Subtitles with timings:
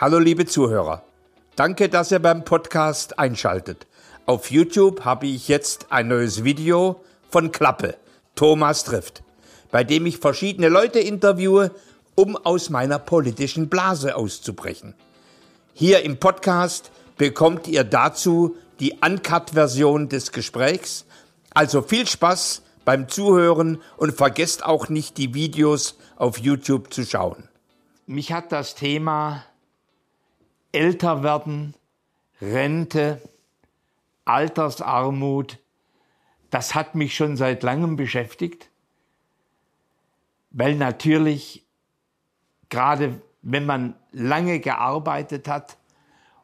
[0.00, 1.02] Hallo liebe Zuhörer.
[1.56, 3.88] Danke, dass ihr beim Podcast einschaltet.
[4.26, 7.96] Auf YouTube habe ich jetzt ein neues Video von Klappe,
[8.36, 9.24] Thomas trifft,
[9.72, 11.72] bei dem ich verschiedene Leute interviewe,
[12.14, 14.94] um aus meiner politischen Blase auszubrechen.
[15.74, 21.06] Hier im Podcast bekommt ihr dazu die Uncut-Version des Gesprächs.
[21.52, 27.48] Also viel Spaß beim Zuhören und vergesst auch nicht die Videos auf YouTube zu schauen.
[28.06, 29.42] Mich hat das Thema
[30.72, 31.74] älter werden,
[32.40, 33.20] Rente,
[34.24, 35.58] Altersarmut,
[36.50, 38.70] das hat mich schon seit langem beschäftigt,
[40.50, 41.64] weil natürlich
[42.68, 45.78] gerade wenn man lange gearbeitet hat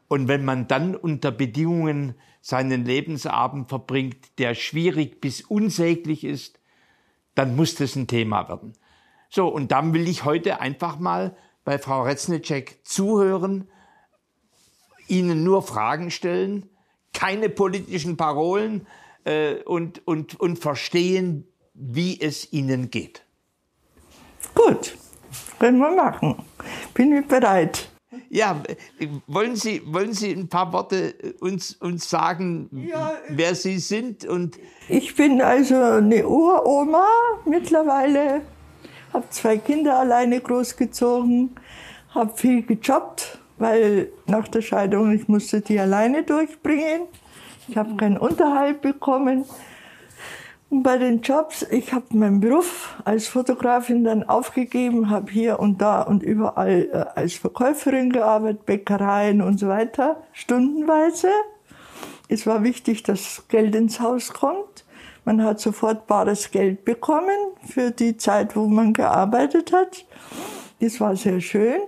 [0.07, 6.59] und wenn man dann unter Bedingungen seinen Lebensabend verbringt, der schwierig bis unsäglich ist,
[7.33, 8.73] dann muss das ein Thema werden.
[9.29, 13.67] So, und dann will ich heute einfach mal bei Frau Reznitschek zuhören,
[15.07, 16.69] ihnen nur Fragen stellen,
[17.13, 18.87] keine politischen Parolen
[19.23, 23.23] äh, und, und, und verstehen, wie es ihnen geht.
[24.53, 24.97] Gut,
[25.59, 26.35] können wir machen.
[26.93, 27.89] Bin ich bereit.
[28.29, 28.61] Ja,
[29.27, 34.25] wollen Sie, wollen Sie ein paar Worte uns, uns sagen, ja, wer Sie sind?
[34.25, 37.05] Und ich bin also eine Uroma
[37.45, 38.41] mittlerweile,
[39.11, 41.55] habe zwei Kinder alleine großgezogen,
[42.09, 47.03] habe viel gejobbt, weil nach der Scheidung ich musste die alleine durchbringen.
[47.67, 49.45] Ich habe keinen Unterhalt bekommen.
[50.69, 55.81] Und bei den Jobs, ich habe meinen Beruf als Fotografin dann aufgegeben, habe hier und
[55.81, 61.29] da und überall äh, als Verkäuferin gearbeitet, Bäckereien und so weiter, stundenweise.
[62.27, 64.85] Es war wichtig, dass Geld ins Haus kommt.
[65.23, 67.29] Man hat sofort bares Geld bekommen
[67.67, 70.05] für die Zeit, wo man gearbeitet hat.
[70.79, 71.81] Das war sehr schön.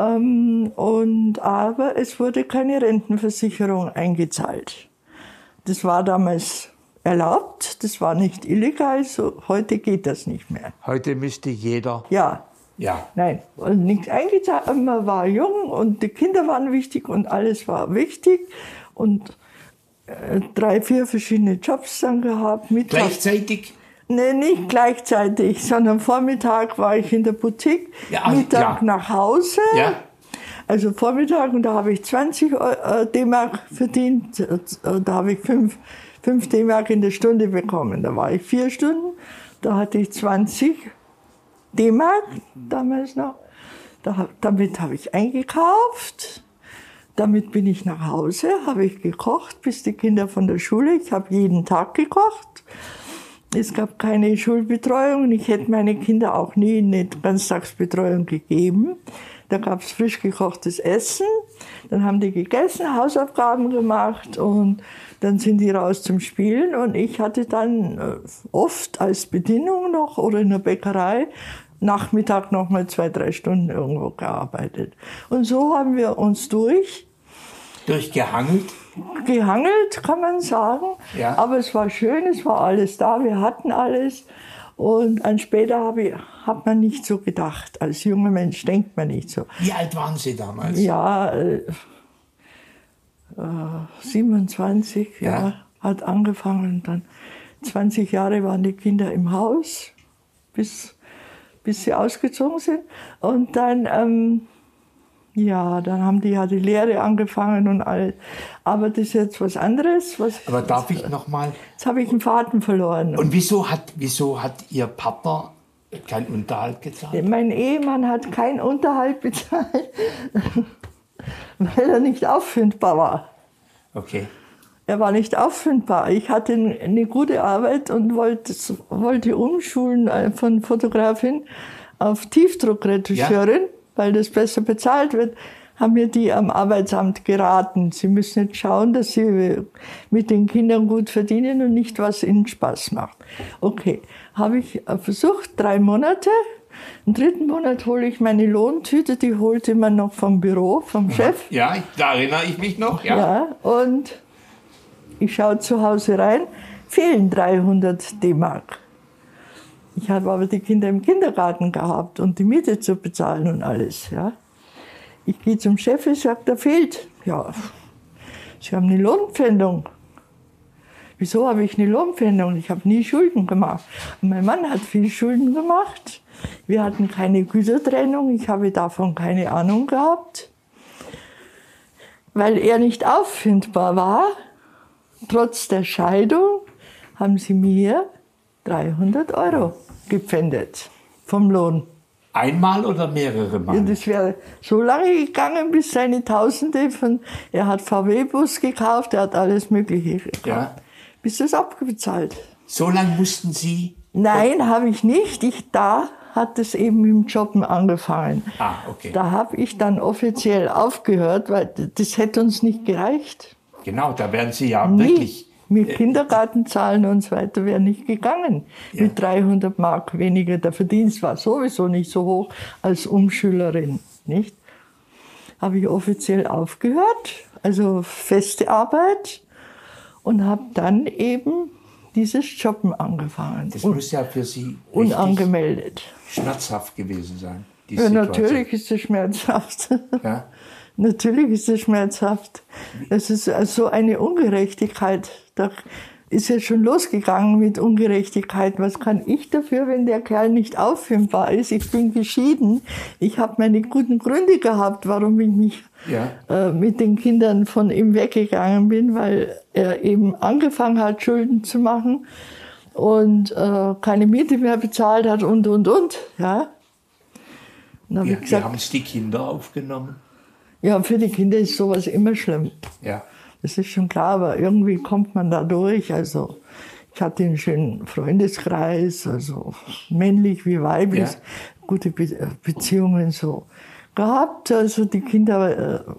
[0.00, 4.88] Ähm, und, aber es wurde keine Rentenversicherung eingezahlt.
[5.66, 6.70] Das war damals
[7.04, 10.72] erlaubt, das war nicht illegal, so, heute geht das nicht mehr.
[10.86, 12.04] Heute müsste jeder.
[12.10, 12.46] Ja.
[12.78, 13.08] Ja.
[13.14, 17.94] Nein, und nichts eingezahlt, man war jung und die Kinder waren wichtig und alles war
[17.94, 18.48] wichtig
[18.94, 19.36] und
[20.06, 22.70] äh, drei, vier verschiedene Jobs dann gehabt.
[22.70, 23.74] Mittag, Gleichzeitig?
[24.10, 28.84] Nee, nicht gleichzeitig, sondern Vormittag war ich in der Boutique, ja, Mittag ja.
[28.84, 29.60] nach Hause.
[29.76, 29.92] Ja.
[30.66, 35.78] Also Vormittag und da habe ich 20 äh, D-Mark verdient, äh, da habe ich 5,
[36.22, 38.02] 5 D-Mark in der Stunde bekommen.
[38.02, 39.12] Da war ich vier Stunden,
[39.60, 40.90] da hatte ich 20
[41.72, 42.24] D-Mark
[42.56, 43.36] damals noch.
[44.02, 46.42] Da, damit habe ich eingekauft.
[47.14, 50.96] Damit bin ich nach Hause, habe ich gekocht, bis die Kinder von der Schule.
[50.96, 52.64] Ich habe jeden Tag gekocht.
[53.54, 55.32] Es gab keine Schulbetreuung.
[55.32, 58.96] Ich hätte meine Kinder auch nie eine Ganztagsbetreuung gegeben.
[59.48, 61.26] Da gab es frisch gekochtes Essen.
[61.90, 64.80] Dann haben die gegessen, Hausaufgaben gemacht und
[65.18, 66.76] dann sind die raus zum Spielen.
[66.76, 68.16] Und ich hatte dann äh,
[68.52, 71.26] oft als Bedienung noch oder in der Bäckerei
[71.80, 74.94] Nachmittag noch mal zwei, drei Stunden irgendwo gearbeitet.
[75.28, 77.06] Und so haben wir uns durch.
[77.86, 78.66] Durchgehangelt?
[79.26, 80.96] Gehangelt, kann man sagen.
[81.16, 81.36] Ja.
[81.38, 84.24] Aber es war schön, es war alles da, wir hatten alles.
[84.76, 86.14] Und an später ich,
[86.46, 87.82] hat man nicht so gedacht.
[87.82, 89.46] Als junger Mensch denkt man nicht so.
[89.58, 90.80] Wie alt waren Sie damals?
[90.80, 91.62] Ja, äh,
[93.36, 93.42] äh,
[94.00, 95.30] 27, ja.
[95.30, 96.82] ja, hat angefangen.
[96.84, 97.02] Dann
[97.62, 99.90] 20 Jahre waren die Kinder im Haus,
[100.54, 100.96] bis,
[101.62, 102.80] bis sie ausgezogen sind.
[103.20, 104.48] Und dann ähm,
[105.34, 108.14] ja, dann haben die ja die Lehre angefangen und alles.
[108.64, 110.18] Aber das ist jetzt was anderes.
[110.18, 111.52] Was, Aber darf ich noch mal?
[111.72, 113.16] Jetzt habe ich einen Faden verloren.
[113.16, 115.52] Und wieso hat, wieso hat Ihr Partner
[116.08, 117.28] keinen Unterhalt gezahlt?
[117.28, 119.66] Mein Ehemann hat keinen Unterhalt bezahlt,
[121.58, 123.28] weil er nicht auffindbar war.
[123.94, 124.26] Okay.
[124.86, 126.10] Er war nicht auffindbar.
[126.10, 128.52] Ich hatte eine gute Arbeit und wollte,
[128.88, 131.44] wollte umschulen äh, von Fotografin
[132.00, 133.62] auf Tiefdruckretuscheurin.
[133.62, 135.36] Ja weil das besser bezahlt wird,
[135.76, 137.90] haben mir die am Arbeitsamt geraten.
[137.90, 139.56] Sie müssen jetzt schauen, dass sie
[140.10, 143.16] mit den Kindern gut verdienen und nicht, was ihnen Spaß macht.
[143.60, 144.02] Okay,
[144.34, 146.28] habe ich versucht, drei Monate.
[147.06, 151.50] Im dritten Monat hole ich meine Lohntüte, die holte man noch vom Büro, vom Chef.
[151.50, 153.02] Ja, da erinnere ich mich noch.
[153.02, 154.20] Ja, ja und
[155.18, 156.42] ich schaue zu Hause rein,
[156.88, 158.78] fehlen 300 D-Mark.
[159.96, 164.10] Ich habe aber die Kinder im Kindergarten gehabt und die Miete zu bezahlen und alles.
[164.10, 164.32] Ja.
[165.26, 167.08] Ich gehe zum Chef, ich sage, da fehlt.
[167.24, 167.52] Ja,
[168.60, 169.88] Sie haben eine Lohnpfändung.
[171.18, 172.56] Wieso habe ich eine Lohnpfändung?
[172.56, 173.84] Ich habe nie Schulden gemacht.
[174.20, 176.22] Und mein Mann hat viel Schulden gemacht.
[176.66, 178.34] Wir hatten keine Gütertrennung.
[178.34, 180.50] Ich habe davon keine Ahnung gehabt.
[182.32, 184.24] weil er nicht auffindbar war,
[185.28, 186.60] trotz der Scheidung,
[187.16, 188.08] haben sie mir
[188.64, 189.72] 300 Euro
[190.08, 190.90] gepfändet
[191.24, 191.86] vom Lohn.
[192.32, 193.76] Einmal oder mehrere Mal?
[193.76, 197.20] Ja, das wäre so lange gegangen, bis seine Tausende von,
[197.50, 200.46] er hat VW-Bus gekauft, er hat alles Mögliche gekauft.
[200.46, 200.74] Ja.
[201.22, 202.36] Bis das abgezahlt.
[202.66, 203.96] So lange mussten Sie?
[204.12, 205.42] Nein, habe ich nicht.
[205.42, 208.44] Ich, da hat es eben im Jobben angefangen.
[208.58, 209.10] Ah, okay.
[209.12, 213.56] Da habe ich dann offiziell aufgehört, weil das hätte uns nicht gereicht.
[213.84, 215.08] Genau, da wären Sie ja Nie.
[215.08, 218.66] wirklich mit Kindergartenzahlen und so weiter wäre nicht gegangen.
[218.92, 219.04] Ja.
[219.04, 220.58] Mit 300 Mark weniger.
[220.58, 222.52] Der Verdienst war sowieso nicht so hoch
[222.82, 224.54] als Umschülerin, nicht?
[225.60, 229.42] Habe ich offiziell aufgehört, also feste Arbeit
[230.22, 231.70] und habe dann eben
[232.16, 233.70] dieses Jobben angefangen.
[233.70, 236.02] Das muss ja für Sie unangemeldet.
[236.28, 237.64] Schmerzhaft gewesen sein.
[237.88, 239.90] Ja, natürlich ist es schmerzhaft.
[240.22, 240.48] Ja?
[240.96, 242.62] Natürlich ist es schmerzhaft.
[243.08, 243.44] Es ist
[243.74, 245.30] so eine Ungerechtigkeit.
[245.60, 245.70] Da
[246.30, 248.78] ist ja schon losgegangen mit Ungerechtigkeit.
[248.78, 251.70] Was kann ich dafür, wenn der Kerl nicht auffindbar ist?
[251.70, 252.82] Ich bin geschieden.
[253.18, 256.30] Ich habe meine guten Gründe gehabt, warum ich mich ja.
[256.48, 261.78] äh, mit den Kindern von ihm weggegangen bin, weil er eben angefangen hat, Schulden zu
[261.78, 262.26] machen
[262.94, 266.18] und äh, keine Miete mehr bezahlt hat und, und, und.
[266.38, 266.68] Ja.
[268.08, 270.16] Und hab ja, gesagt, haben es die Kinder aufgenommen?
[270.80, 272.70] Ja, für die Kinder ist sowas immer schlimm.
[273.02, 273.24] Ja.
[273.62, 276.12] Das ist schon klar, aber irgendwie kommt man da durch.
[276.12, 276.58] Also
[277.14, 279.74] ich hatte einen schönen Freundeskreis, also
[280.08, 281.86] männlich wie weiblich, ja.
[281.86, 283.66] gute Be Beziehungen so
[284.14, 284.72] gehabt.
[284.72, 286.12] Also die Kinder äh,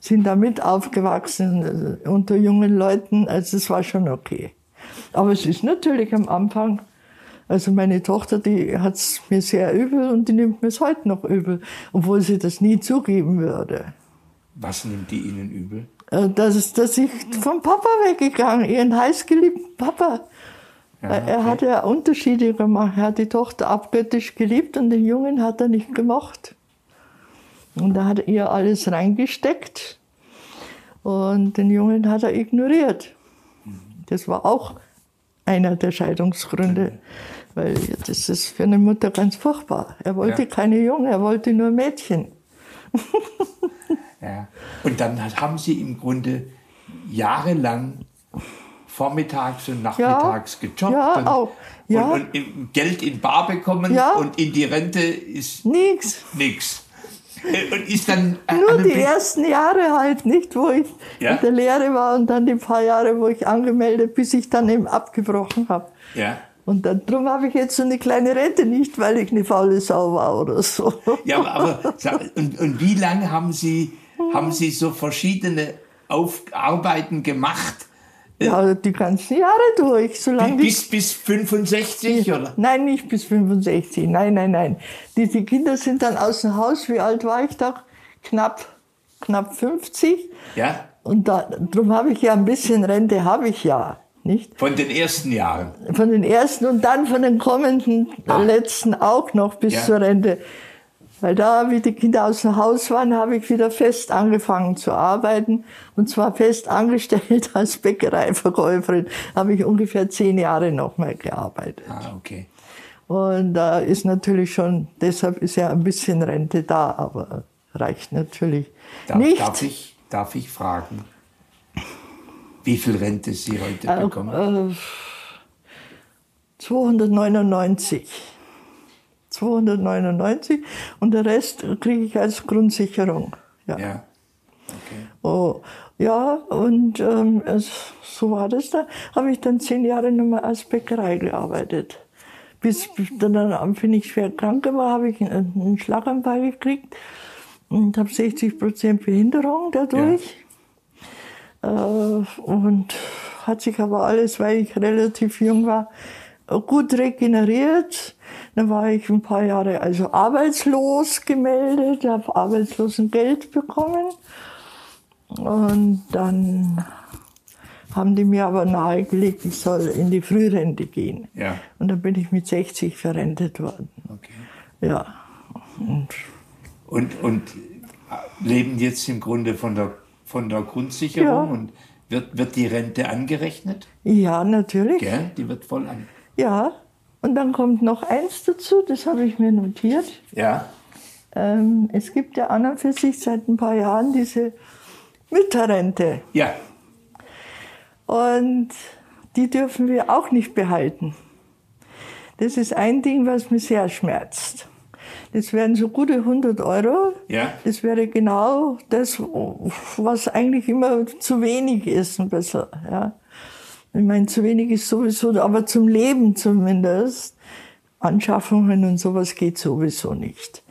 [0.00, 3.28] sind da mit aufgewachsen äh, unter jungen Leuten.
[3.28, 4.52] Also es war schon okay.
[5.12, 6.80] Aber es ist natürlich am Anfang
[7.50, 11.08] also meine Tochter, die hat es mir sehr übel und die nimmt mir es heute
[11.08, 11.60] noch übel,
[11.92, 13.92] obwohl sie das nie zugeben würde.
[14.54, 15.88] Was nimmt die Ihnen übel?
[16.10, 17.10] Äh, dass, dass ich
[17.40, 20.20] vom Papa weggegangen, ihren heißgeliebten Papa.
[21.02, 21.22] Ja, okay.
[21.26, 22.94] Er hat ja Unterschiede gemacht.
[22.96, 26.54] Er hat die Tochter abgöttisch geliebt und den Jungen hat er nicht gemocht.
[27.74, 29.98] Und da hat er ihr alles reingesteckt
[31.02, 33.14] und den Jungen hat er ignoriert.
[34.06, 34.74] Das war auch
[35.44, 36.98] einer der Scheidungsgründe,
[37.54, 37.74] weil
[38.06, 39.96] das ist für eine Mutter ganz furchtbar.
[40.02, 40.48] Er wollte ja.
[40.48, 42.32] keine Jungen, er wollte nur Mädchen.
[44.20, 44.48] Ja.
[44.82, 46.44] Und dann haben Sie im Grunde
[47.10, 48.04] jahrelang
[48.86, 51.52] vormittags und nachmittags ja, gejobbt ja, und, auch.
[51.88, 52.02] Ja.
[52.08, 54.12] Und, und, Geld in Bar bekommen ja.
[54.12, 56.24] und in die Rente ist nichts.
[56.34, 56.84] Nix.
[57.44, 60.86] Äh, und ist dann nur die ersten Jahre halt nicht, wo ich
[61.18, 61.36] ja?
[61.36, 64.68] in der Lehre war und dann die paar Jahre, wo ich angemeldet, bis ich dann
[64.68, 65.86] eben abgebrochen habe.
[66.14, 66.36] Ja.
[66.66, 69.80] Und dann, darum habe ich jetzt so eine kleine Rente, nicht weil ich eine faule
[69.80, 70.92] Sau war oder so.
[71.24, 73.96] Ja, aber, aber und, und wie lange haben Sie
[74.34, 75.74] haben Sie so verschiedene
[76.08, 77.86] Auf Arbeiten gemacht?
[78.42, 80.18] Ja, die ganzen Jahre durch.
[80.20, 82.54] Solange bis, bis 65, die, oder?
[82.56, 84.08] Nein, nicht bis 65.
[84.08, 84.76] Nein, nein, nein.
[85.16, 86.88] Diese Kinder sind dann aus dem Haus.
[86.88, 87.84] Wie alt war ich da?
[88.22, 88.64] Knapp,
[89.20, 90.30] knapp 50.
[90.56, 90.86] Ja.
[91.02, 93.98] Und da, darum habe ich ja ein bisschen Rente, habe ich ja.
[94.22, 94.58] Nicht?
[94.58, 95.72] Von den ersten Jahren?
[95.94, 98.42] Von den ersten und dann von den kommenden, ah.
[98.42, 99.82] letzten auch noch bis ja.
[99.82, 100.38] zur Rente.
[101.20, 104.92] Weil da, wie die Kinder aus dem Haus waren, habe ich wieder fest angefangen zu
[104.92, 105.64] arbeiten.
[105.96, 109.06] Und zwar fest angestellt als Bäckereiverkäuferin.
[109.34, 111.86] Habe ich ungefähr zehn Jahre nochmal gearbeitet.
[111.88, 112.46] Ah, okay.
[113.06, 117.42] Und da ist natürlich schon, deshalb ist ja ein bisschen Rente da, aber
[117.74, 118.70] reicht natürlich
[119.08, 119.40] darf, nicht.
[119.40, 121.04] Darf ich, darf ich fragen,
[122.62, 124.70] wie viel Rente Sie heute äh, bekommen?
[124.70, 124.74] Äh,
[126.58, 128.08] 299.
[129.40, 130.62] 299
[131.00, 133.36] und der Rest kriege ich als Grundsicherung.
[133.66, 133.78] Ja.
[133.78, 134.04] ja.
[134.68, 135.06] Okay.
[135.22, 135.60] Oh,
[135.98, 137.42] ja, und ähm,
[138.02, 138.86] so war das da.
[139.14, 141.98] Habe ich dann zehn Jahre nochmal als Bäckerei gearbeitet.
[142.60, 146.94] Bis dann, dann bin ich schwer krank war, habe ich einen Schlaganfall gekriegt
[147.68, 150.36] und habe 60 Prozent Behinderung dadurch.
[151.62, 152.20] Ja.
[152.20, 152.94] Äh, und
[153.46, 155.90] hat sich aber alles, weil ich relativ jung war,
[156.58, 158.16] gut regeneriert.
[158.54, 164.06] Dann war ich ein paar Jahre also arbeitslos gemeldet, habe Arbeitslosengeld bekommen.
[165.28, 166.84] Und dann
[167.94, 171.28] haben die mir aber nahegelegt, ich soll in die Frührente gehen.
[171.34, 171.56] Ja.
[171.78, 173.88] Und dann bin ich mit 60 verrentet worden.
[174.08, 174.32] Okay.
[174.80, 175.06] Ja.
[175.78, 176.08] Und,
[176.86, 177.42] und, und
[178.40, 181.52] leben jetzt im Grunde von der, von der Grundsicherung ja.
[181.52, 181.72] und
[182.08, 183.86] wird, wird die Rente angerechnet?
[184.02, 184.98] Ja, natürlich.
[184.98, 185.30] Gell?
[185.36, 186.08] Die wird voll an.
[186.40, 186.72] Ja,
[187.22, 190.06] und dann kommt noch eins dazu, das habe ich mir notiert.
[190.32, 190.66] Ja.
[191.34, 194.52] Ähm, es gibt ja an und für sich seit ein paar Jahren diese
[195.30, 196.22] Mütterrente.
[196.32, 196.54] Ja.
[198.06, 198.70] Und
[199.36, 201.14] die dürfen wir auch nicht behalten.
[202.38, 204.66] Das ist ein Ding, was mich sehr schmerzt.
[205.32, 207.12] Das wären so gute 100 Euro.
[207.28, 207.52] Ja.
[207.64, 212.64] Das wäre genau das, was eigentlich immer zu wenig ist, ein bisschen.
[212.90, 213.12] Ja.
[213.92, 217.36] Ich meine, zu wenig ist sowieso, aber zum Leben zumindest.
[217.98, 220.62] Anschaffungen und sowas geht sowieso nicht.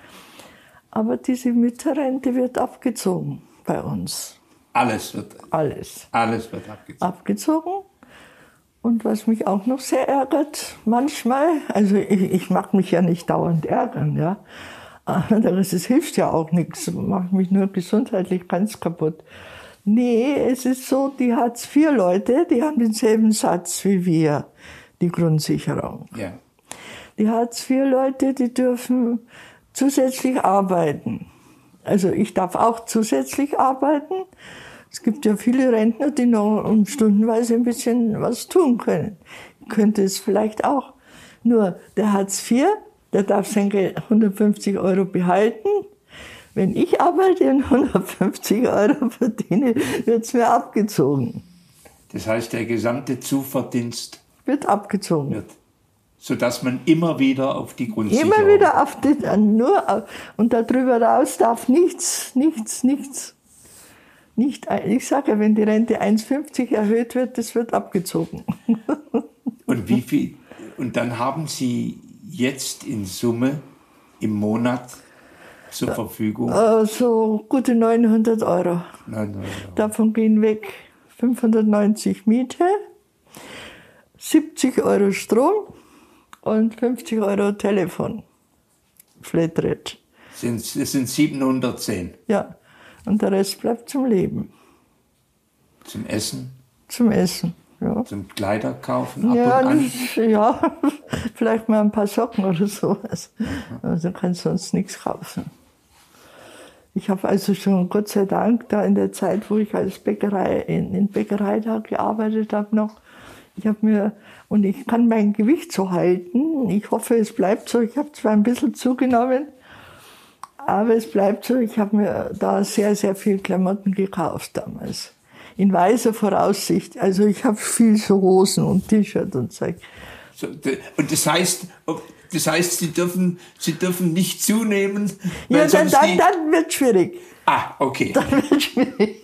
[0.90, 4.40] Aber diese Mütterrente wird abgezogen bei uns.
[4.74, 5.36] Alles wird.
[5.52, 6.08] Alles.
[6.12, 7.02] Alles wird abgezogen.
[7.02, 7.72] Abgezogen.
[8.82, 13.30] Und was mich auch noch sehr ärgert, manchmal, also ich, ich mag mich ja nicht
[13.30, 14.38] dauernd ärgern, ja.
[15.06, 19.24] Aber es hilft ja auch nichts, macht mich nur gesundheitlich ganz kaputt.
[19.92, 24.46] Nee, es ist so, die Hartz-IV-Leute, die haben denselben Satz wie wir,
[25.02, 26.06] die Grundsicherung.
[26.16, 26.34] Ja.
[27.18, 29.22] Die Hartz-IV-Leute, die dürfen
[29.74, 31.26] zusätzlich arbeiten.
[31.84, 34.26] Also ich darf auch zusätzlich arbeiten.
[34.92, 39.18] Es gibt ja viele Rentner, die noch stundenweise ein bisschen was tun können.
[39.62, 40.94] Ich könnte es vielleicht auch.
[41.42, 42.68] Nur der Hartz IV,
[43.12, 45.68] der darf seine 150 Euro behalten.
[46.54, 49.76] Wenn ich arbeite und 150 Euro verdiene,
[50.06, 51.44] wird es mir abgezogen.
[52.12, 55.36] Das heißt, der gesamte Zuverdienst wird abgezogen.
[55.36, 55.60] Wird
[56.20, 58.34] sodass man immer wieder auf die Grundsicherung...
[58.34, 60.04] Immer wieder auf die, nur, auf,
[60.36, 63.36] und darüber raus darf nichts, nichts, nichts.
[64.36, 68.44] Nicht, ich sage ja, wenn die Rente 1,50 erhöht wird, das wird abgezogen.
[69.66, 70.36] Und wie viel,
[70.78, 73.60] und dann haben Sie jetzt in Summe
[74.20, 74.98] im Monat
[75.72, 76.52] zur Verfügung?
[76.86, 78.82] So gute 900 Euro.
[79.08, 79.74] 900 Euro.
[79.76, 80.74] Davon gehen weg
[81.18, 82.66] 590 Miete,
[84.18, 85.74] 70 Euro Strom,
[86.42, 88.24] und 50 Euro Telefon.
[89.22, 89.98] Flatrate.
[90.42, 92.14] das sind 710.
[92.28, 92.56] Ja.
[93.06, 94.52] Und der Rest bleibt zum Leben.
[95.84, 96.52] Zum Essen?
[96.88, 98.04] Zum Essen, ja.
[98.06, 99.30] Zum Kleider kaufen?
[99.30, 100.30] Ab ja, und an?
[100.30, 100.78] ja,
[101.36, 103.32] vielleicht mal ein paar Socken oder sowas.
[103.82, 105.46] Also kann sonst nichts kaufen.
[107.00, 110.60] Ich habe also schon, Gott sei Dank, da in der Zeit, wo ich als Bäckerei,
[110.68, 113.00] in, in Bäckerei da gearbeitet habe noch,
[113.56, 114.12] ich habe mir,
[114.50, 116.70] und ich kann mein Gewicht so halten.
[116.70, 117.80] Ich hoffe, es bleibt so.
[117.80, 119.48] Ich habe zwar ein bisschen zugenommen,
[120.58, 121.56] aber es bleibt so.
[121.58, 125.14] Ich habe mir da sehr, sehr viel Klamotten gekauft damals.
[125.56, 126.98] In weiser Voraussicht.
[127.00, 129.76] Also ich habe viel so Hosen und T-Shirt und Zeug.
[130.36, 131.68] So, und das heißt,
[132.32, 135.12] das heißt, Sie dürfen, Sie dürfen nicht zunehmen.
[135.50, 137.20] ja, dann, dann, dann wird schwierig.
[137.46, 138.12] Ah, okay.
[138.14, 139.24] Dann wird schwierig.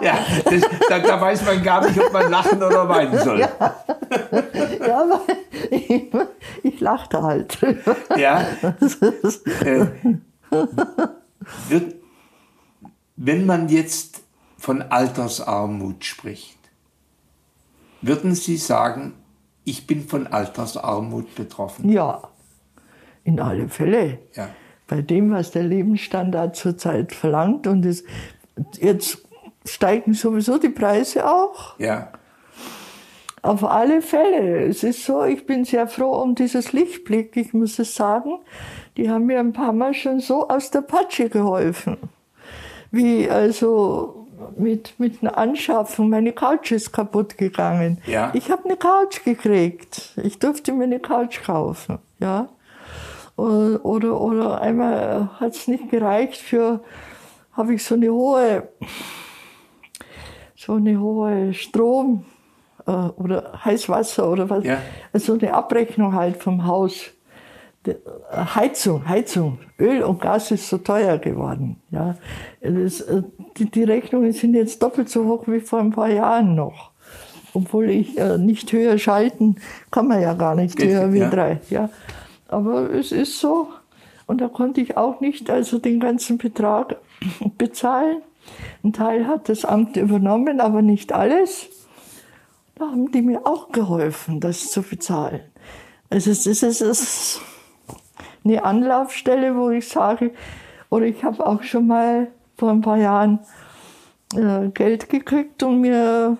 [0.00, 3.40] ja, das, da, da, weiß man gar nicht, ob man lachen oder weinen soll.
[3.40, 3.50] Ja,
[4.80, 5.20] ja aber
[5.70, 6.10] ich,
[6.62, 7.58] ich lachte halt.
[8.16, 8.46] ja.
[9.60, 9.86] Äh,
[11.68, 11.96] wird,
[13.16, 14.22] wenn man jetzt
[14.56, 16.58] von Altersarmut spricht,
[18.00, 19.17] würden Sie sagen,
[19.68, 21.88] ich bin von Altersarmut betroffen?
[21.90, 22.22] Ja,
[23.24, 24.18] in alle Fälle.
[24.34, 24.48] Ja
[24.88, 27.66] bei dem, was der Lebensstandard zurzeit verlangt.
[27.68, 28.02] Und es,
[28.80, 29.18] jetzt
[29.64, 31.78] steigen sowieso die Preise auch.
[31.78, 32.10] Ja.
[33.42, 34.64] Auf alle Fälle.
[34.64, 38.40] Es ist so, ich bin sehr froh um dieses Lichtblick, ich muss es sagen.
[38.96, 41.98] Die haben mir ein paar Mal schon so aus der Patsche geholfen.
[42.90, 44.26] Wie also
[44.56, 46.10] mit, mit einer Anschaffung.
[46.10, 48.00] Meine Couch ist kaputt gegangen.
[48.06, 48.30] Ja.
[48.34, 50.12] Ich habe eine Couch gekriegt.
[50.22, 51.98] Ich durfte mir eine Couch kaufen.
[52.20, 52.48] Ja.
[53.36, 56.80] Oder, oder einmal hat es nicht gereicht für,
[57.52, 58.68] habe ich so eine hohe,
[60.56, 62.24] so eine hohe Strom
[62.88, 64.78] äh, oder Heißwasser oder was, ja.
[65.12, 67.10] also eine Abrechnung halt vom Haus.
[68.30, 71.80] Heizung, Heizung, Öl und Gas ist so teuer geworden.
[71.90, 72.16] Ja,
[72.60, 73.22] das, äh,
[73.56, 76.92] die, die Rechnungen sind jetzt doppelt so hoch wie vor ein paar Jahren noch
[77.54, 79.56] obwohl ich äh, nicht höher schalten
[79.90, 81.30] kann man ja gar nicht, Geht, höher wie ja.
[81.30, 81.60] drei.
[81.70, 81.90] Ja.
[82.48, 83.68] Aber es ist so.
[84.26, 86.96] Und da konnte ich auch nicht also den ganzen Betrag
[87.58, 88.22] bezahlen.
[88.82, 91.68] Ein Teil hat das Amt übernommen, aber nicht alles.
[92.76, 95.40] Da haben die mir auch geholfen, das zu bezahlen.
[96.10, 97.40] Also es ist, es ist
[98.44, 100.32] eine Anlaufstelle, wo ich sage,
[100.90, 103.40] oder ich habe auch schon mal vor ein paar Jahren
[104.34, 106.38] äh, Geld gekriegt, um mir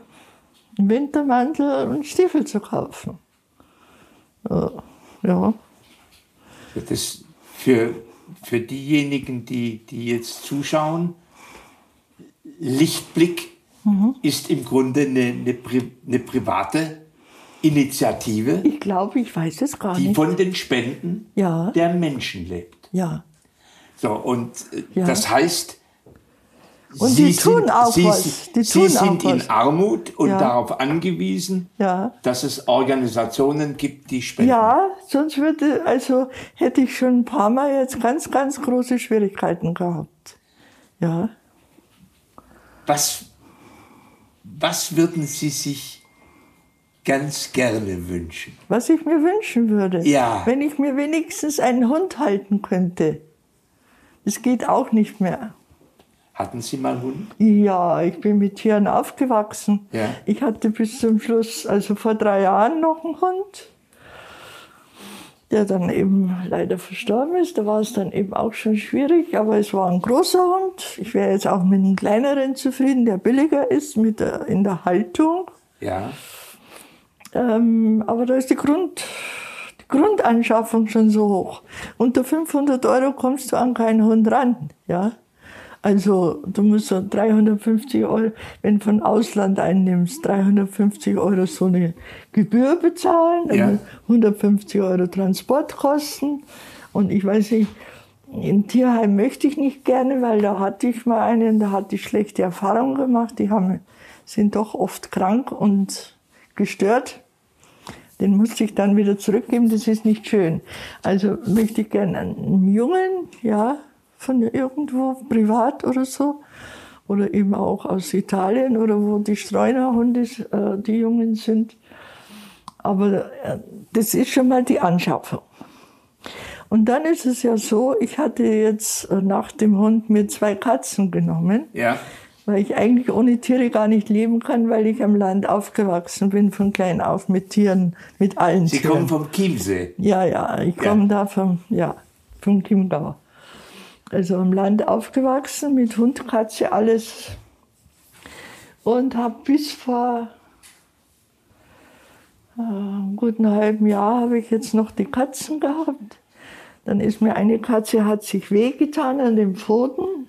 [0.79, 3.19] einen Wintermantel und Stiefel zu kaufen.
[4.49, 4.69] Äh,
[5.23, 5.55] ja
[6.87, 7.25] das
[7.57, 7.95] für,
[8.43, 11.15] für diejenigen, die, die jetzt zuschauen,
[12.59, 13.51] Lichtblick
[13.85, 14.17] mhm.
[14.23, 15.59] ist im Grunde eine, eine,
[16.07, 17.07] eine, private
[17.63, 18.61] Initiative.
[18.65, 20.11] Ich glaube, ich weiß es gar die nicht.
[20.11, 21.71] Die von den Spenden ja.
[21.73, 22.89] der Menschen lebt.
[22.93, 23.25] Ja.
[23.97, 25.07] So, und äh, ja.
[25.07, 25.77] das heißt,
[26.99, 28.53] Und Sie die tun sind, auch Sie, was.
[28.53, 29.51] Die Sie sind in was.
[29.51, 30.39] Armut und ja.
[30.39, 32.15] darauf angewiesen, ja.
[32.23, 34.51] dass es Organisationen gibt, die spenden.
[34.51, 39.75] Ja, sonst würde, also hätte ich schon ein paar Mal jetzt ganz, ganz große Schwierigkeiten
[39.75, 40.39] gehabt.
[41.01, 41.29] Ja.
[42.87, 43.27] Was,
[44.45, 46.03] was würden Sie sich
[47.09, 48.53] ganz gerne wünschen?
[48.69, 50.07] Was ich mir wünschen würde?
[50.07, 50.43] Ja.
[50.45, 53.23] Wenn ich mir wenigstens einen Hund halten könnte.
[54.27, 55.55] Das geht auch nicht mehr.
[56.35, 57.35] Hatten Sie mal einen Hund?
[57.39, 59.89] Ja, ich bin mit Tieren aufgewachsen.
[59.91, 60.11] Ja.
[60.27, 63.71] Ich hatte bis zum Schluss, also vor drei Jahren noch einen Hund,
[65.51, 67.57] der dann eben leider verstorben ist.
[67.57, 70.99] Da war es dann eben auch schon schwierig, aber es war ein großer Hund.
[70.99, 74.85] Ich wäre jetzt auch mit einem kleineren zufrieden, der billiger ist mit der, in der
[74.85, 75.51] Haltung.
[75.81, 76.11] Ja.
[77.35, 79.05] Ähm, aber da ist die Grund,
[79.81, 81.63] die Grundanschaffung schon so hoch.
[81.97, 85.13] Unter 500 Euro kommst du an keinen Hund ran, ja.
[85.81, 88.33] Also du musst so 350 Euro,
[88.63, 91.95] wenn du von Ausland einnimmst, 350 Euro so eine
[92.33, 93.79] Gebühr bezahlen, ja.
[94.09, 96.43] 150 Euro Transportkosten.
[96.93, 97.69] Und ich weiß nicht,
[98.33, 102.03] in Tierheim möchte ich nicht gerne, weil da hatte ich mal einen, da hatte ich
[102.03, 103.39] schlechte Erfahrungen gemacht.
[103.39, 103.81] Die haben,
[104.25, 106.18] sind doch oft krank und
[106.59, 107.23] gestört.
[108.21, 110.61] Den musste ich dann wieder zurückgeben, das ist nicht schön.
[111.03, 113.79] Also möchte ich gerne einen Jungen, ja,
[114.19, 116.43] von irgendwo privat oder so.
[117.07, 121.77] Oder eben auch aus Italien oder wo die Streunerhunde, äh, die Jungen sind.
[122.79, 123.59] Aber äh,
[123.93, 125.41] das ist schon mal die Anschaffung.
[126.69, 130.55] Und dann ist es ja so, ich hatte jetzt äh, nach dem Hund mir zwei
[130.55, 131.65] Katzen genommen.
[131.73, 131.99] Ja.
[132.49, 136.51] Weil ich eigentlich ohne Tiere gar nicht leben kann, weil ich am Land aufgewachsen bin,
[136.51, 138.83] von klein auf mit Tieren, mit allen Sie Tieren.
[138.83, 139.95] Sie kommen vom Chiemsee?
[139.99, 141.09] Ja, ja, ich komme ja.
[141.09, 141.97] da vom, ja,
[142.41, 143.17] vom Chiemgau
[144.11, 147.31] also am Land aufgewachsen, mit Hund, Katze, alles.
[148.85, 150.29] Und habe bis vor
[152.57, 156.19] äh, einem guten halben Jahr habe ich jetzt noch die Katzen gehabt.
[156.85, 160.29] Dann ist mir eine Katze, hat sich wehgetan an den Pfoten.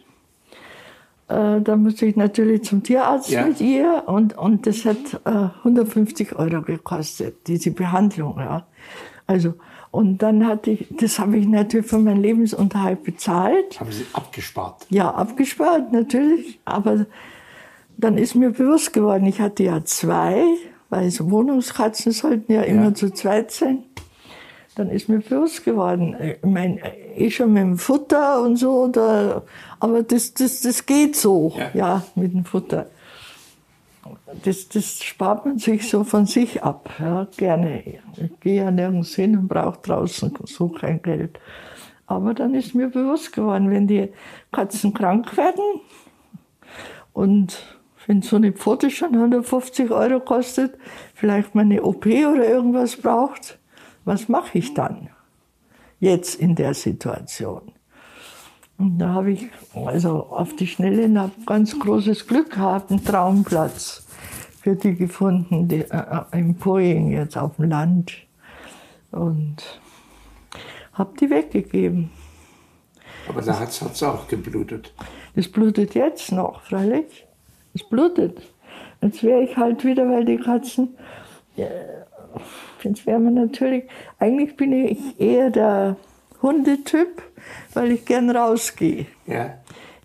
[1.30, 3.46] Äh, da musste ich natürlich zum Tierarzt ja.
[3.46, 8.38] mit ihr und, und das hat äh, 150 Euro gekostet, diese Behandlung.
[8.40, 8.66] Ja.
[9.28, 9.54] Also
[9.92, 13.80] und dann hatte ich, das habe ich natürlich für meinen Lebensunterhalt bezahlt.
[13.80, 14.86] Haben Sie abgespart?
[14.90, 16.60] Ja, abgespart, natürlich.
[16.66, 17.06] Aber
[17.98, 20.44] dann ist mir bewusst geworden, ich hatte ja zwei,
[20.90, 22.66] weil so Wohnungskatzen sollten ja, ja.
[22.66, 23.84] immer zu zweit sein.
[24.80, 26.80] Dann ist mir bewusst geworden, ich meine,
[27.16, 29.44] eh schon mit dem Futter und so, da,
[29.80, 32.88] aber das, das, das geht so, ja, ja mit dem Futter
[34.44, 37.84] das, das spart man sich so von sich ab, ja, gerne.
[38.18, 41.40] Ich gehe ja nirgends hin und brauche draußen so kein Geld.
[42.08, 44.10] Aber dann ist mir bewusst geworden, wenn die
[44.52, 45.64] Katzen krank werden
[47.14, 47.62] und
[48.08, 50.76] wenn so eine Pfote schon 150 Euro kostet,
[51.14, 53.59] vielleicht mal eine OP oder irgendwas braucht,
[54.10, 55.10] was mache ich dann?
[56.00, 57.72] Jetzt in der Situation.
[58.80, 64.08] Und da habe ich also auf die Schnelle ein ganz großes Glück gehabt, einen Traumplatz
[64.62, 68.14] für die gefunden, die, äh, im Poing jetzt auf dem Land.
[69.12, 69.80] Und
[70.94, 72.10] habe die weggegeben.
[73.28, 74.92] Aber da hat es auch geblutet.
[75.36, 77.28] Das blutet jetzt noch, freilich.
[77.76, 78.42] Es blutet.
[79.02, 80.96] Jetzt wäre ich halt wieder, weil die Katzen,
[81.56, 81.68] ja,
[83.20, 83.86] man natürlich,
[84.20, 85.98] eigentlich bin ich eher der
[86.42, 87.22] Hundetyp,
[87.74, 89.06] weil ich gern rausgehe.
[89.26, 89.58] Ja.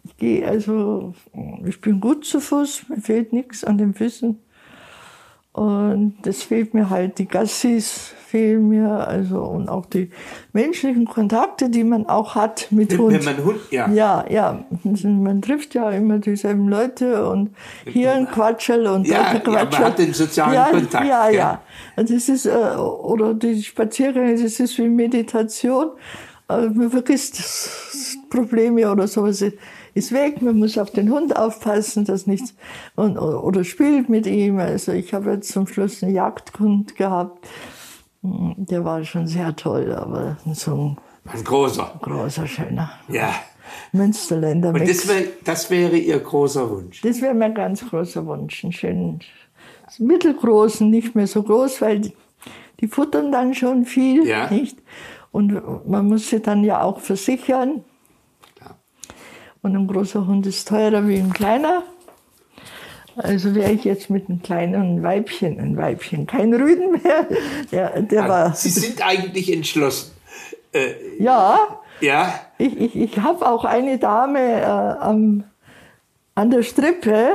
[0.04, 1.14] Ich gehe also,
[1.64, 4.38] ich bin gut zu Fuß, mir fehlt nichts an den Füßen.
[5.54, 10.10] Und das fehlt mir halt, die Gassis fehlen mir, also und auch die
[10.52, 13.12] menschlichen Kontakte, die man auch hat mit wenn, Hund.
[13.14, 13.88] Wenn man Hund, ja.
[13.88, 14.64] Ja, ja.
[14.82, 17.50] Man trifft ja immer dieselben Leute und
[17.86, 19.54] hier ein Quatschel und ja, dort ein Quatschel.
[19.54, 21.06] Ja, man hat den sozialen ja, Kontakt.
[21.06, 21.36] Ja, ja.
[21.36, 21.60] ja.
[21.94, 25.90] Also das ist, äh, oder die Spaziergänge, das ist wie Meditation.
[26.48, 29.44] Also man vergisst Probleme oder sowas
[29.94, 32.54] ist weg, man muss auf den Hund aufpassen, dass nichts,
[32.96, 34.58] und, oder spielt mit ihm.
[34.58, 37.46] Also ich habe jetzt zum Schluss einen Jagdhund gehabt,
[38.22, 40.96] der war schon sehr toll, aber so ein,
[41.32, 41.92] ein großer.
[42.00, 42.90] Großer, schöner.
[43.08, 43.34] Ja.
[43.92, 44.70] Münsterländer.
[44.70, 47.00] Und das, wär, das wäre Ihr großer Wunsch?
[47.02, 48.64] Das wäre mein ganz großer Wunsch.
[48.64, 49.20] Einen schönen,
[49.98, 52.12] mittelgroßen, nicht mehr so groß, weil die,
[52.80, 54.50] die futtern dann schon viel, ja.
[54.50, 54.78] nicht?
[55.32, 57.84] Und man muss sie dann ja auch versichern.
[59.64, 61.84] Und ein großer Hund ist teurer wie ein kleiner.
[63.16, 67.26] Also wäre ich jetzt mit einem kleinen Weibchen, ein Weibchen, kein Rüden mehr.
[67.72, 70.12] Der, der war Sie sind eigentlich entschlossen.
[70.74, 71.80] Äh, ja.
[72.02, 72.40] Ja.
[72.58, 75.44] Ich, ich, ich habe auch eine Dame äh, am
[76.34, 77.30] an der Strippe,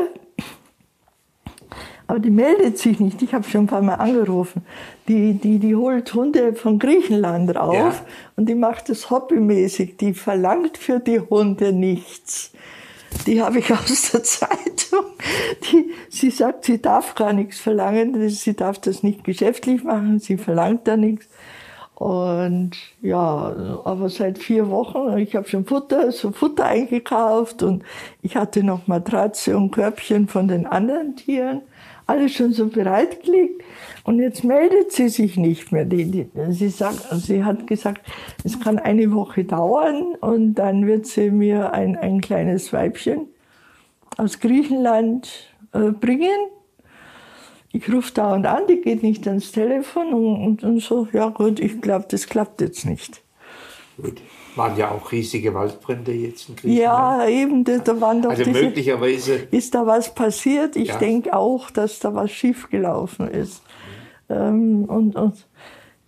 [2.09, 3.21] aber die meldet sich nicht.
[3.21, 4.65] Ich habe schon ein paar Mal angerufen.
[5.07, 7.93] Die, die, die holt Hunde von Griechenland rauf ja.
[8.35, 9.97] und die macht das hobbymäßig.
[9.97, 12.51] Die verlangt für die Hunde nichts.
[13.27, 15.05] Die habe ich aus der Zeitung.
[15.71, 18.27] Die, sie sagt, sie darf gar nichts verlangen.
[18.27, 20.17] Sie darf das nicht geschäftlich machen.
[20.19, 21.27] Sie verlangt da nichts.
[21.93, 22.71] Und
[23.03, 27.83] ja, aber seit vier Wochen, ich habe schon Futter, so Futter eingekauft und
[28.21, 31.61] ich hatte noch Matratze und Körbchen von den anderen Tieren,
[32.09, 33.63] alles schon so bereitgelegt.
[34.03, 35.87] Und jetzt meldet sie sich nicht mehr.
[36.49, 38.01] Sie, sagt, sie hat gesagt,
[38.43, 43.27] es kann eine Woche dauern und dann wird sie mir ein, ein kleines Weibchen
[44.17, 46.49] aus Griechenland äh, bringen
[47.71, 51.29] ich rufe da und an, die geht nicht ans Telefon und, und, und so, ja
[51.29, 53.21] gut, ich glaube, das klappt jetzt nicht.
[53.97, 54.21] Gut.
[54.59, 56.81] Waren ja auch riesige Waldbrände jetzt in Griechenland.
[56.81, 59.35] Ja, eben, da, da waren doch Also diese, möglicherweise...
[59.51, 60.75] Ist da was passiert?
[60.75, 60.97] Ich ja.
[60.97, 63.61] denke auch, dass da was schiefgelaufen ist.
[64.29, 65.47] Ähm, und, und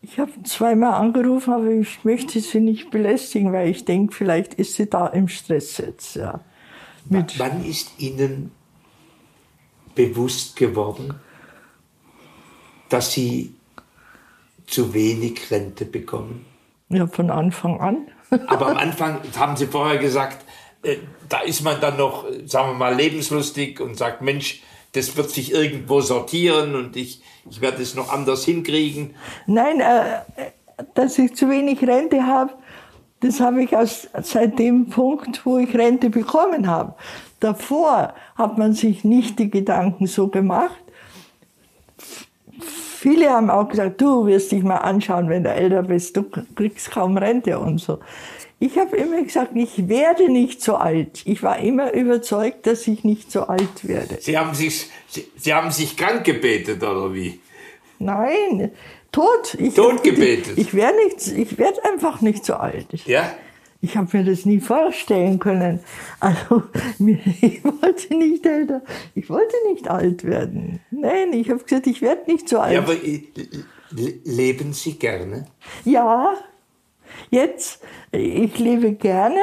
[0.01, 4.73] ich habe zweimal angerufen, aber ich möchte sie nicht belästigen, weil ich denke, vielleicht ist
[4.73, 6.15] sie da im Stress jetzt.
[6.15, 6.41] Ja.
[7.05, 8.51] Mit Wann ist Ihnen
[9.95, 11.13] bewusst geworden,
[12.89, 13.55] dass sie
[14.65, 16.45] zu wenig Rente bekommen?
[16.89, 18.07] Ja, von Anfang an.
[18.47, 20.45] Aber am Anfang haben Sie vorher gesagt,
[20.83, 20.97] äh,
[21.29, 24.61] da ist man dann noch, sagen wir mal, lebenslustig und sagt, Mensch,
[24.93, 29.15] das wird sich irgendwo sortieren und ich, ich werde es noch anders hinkriegen.
[29.47, 30.21] Nein, äh,
[30.93, 32.53] dass ich zu wenig Rente habe,
[33.19, 36.95] das habe ich aus, seit dem Punkt, wo ich Rente bekommen habe.
[37.39, 40.81] Davor hat man sich nicht die Gedanken so gemacht
[43.01, 46.23] viele haben auch gesagt, du wirst dich mal anschauen, wenn du älter bist, du
[46.55, 47.99] kriegst kaum Rente und so.
[48.59, 51.23] Ich habe immer gesagt, ich werde nicht so alt.
[51.25, 54.19] Ich war immer überzeugt, dass ich nicht so alt werde.
[54.21, 57.39] Sie haben sich, Sie, Sie haben sich krank gebetet oder wie?
[57.97, 58.71] Nein,
[59.11, 59.55] tot.
[59.55, 60.53] Ich tot gebetet.
[60.57, 62.85] Ich, ich werde nicht, ich werde einfach nicht so alt.
[63.07, 63.33] Ja.
[63.81, 65.79] Ich habe mir das nie vorstellen können.
[66.19, 66.63] Also
[66.99, 68.81] ich wollte nicht älter,
[69.15, 70.79] ich wollte nicht alt werden.
[70.91, 72.73] Nein, ich habe gesagt, ich werde nicht so alt.
[72.73, 73.23] Ja, aber äh,
[74.23, 75.47] leben Sie gerne?
[75.83, 76.33] Ja,
[77.31, 79.39] jetzt, ich lebe gerne,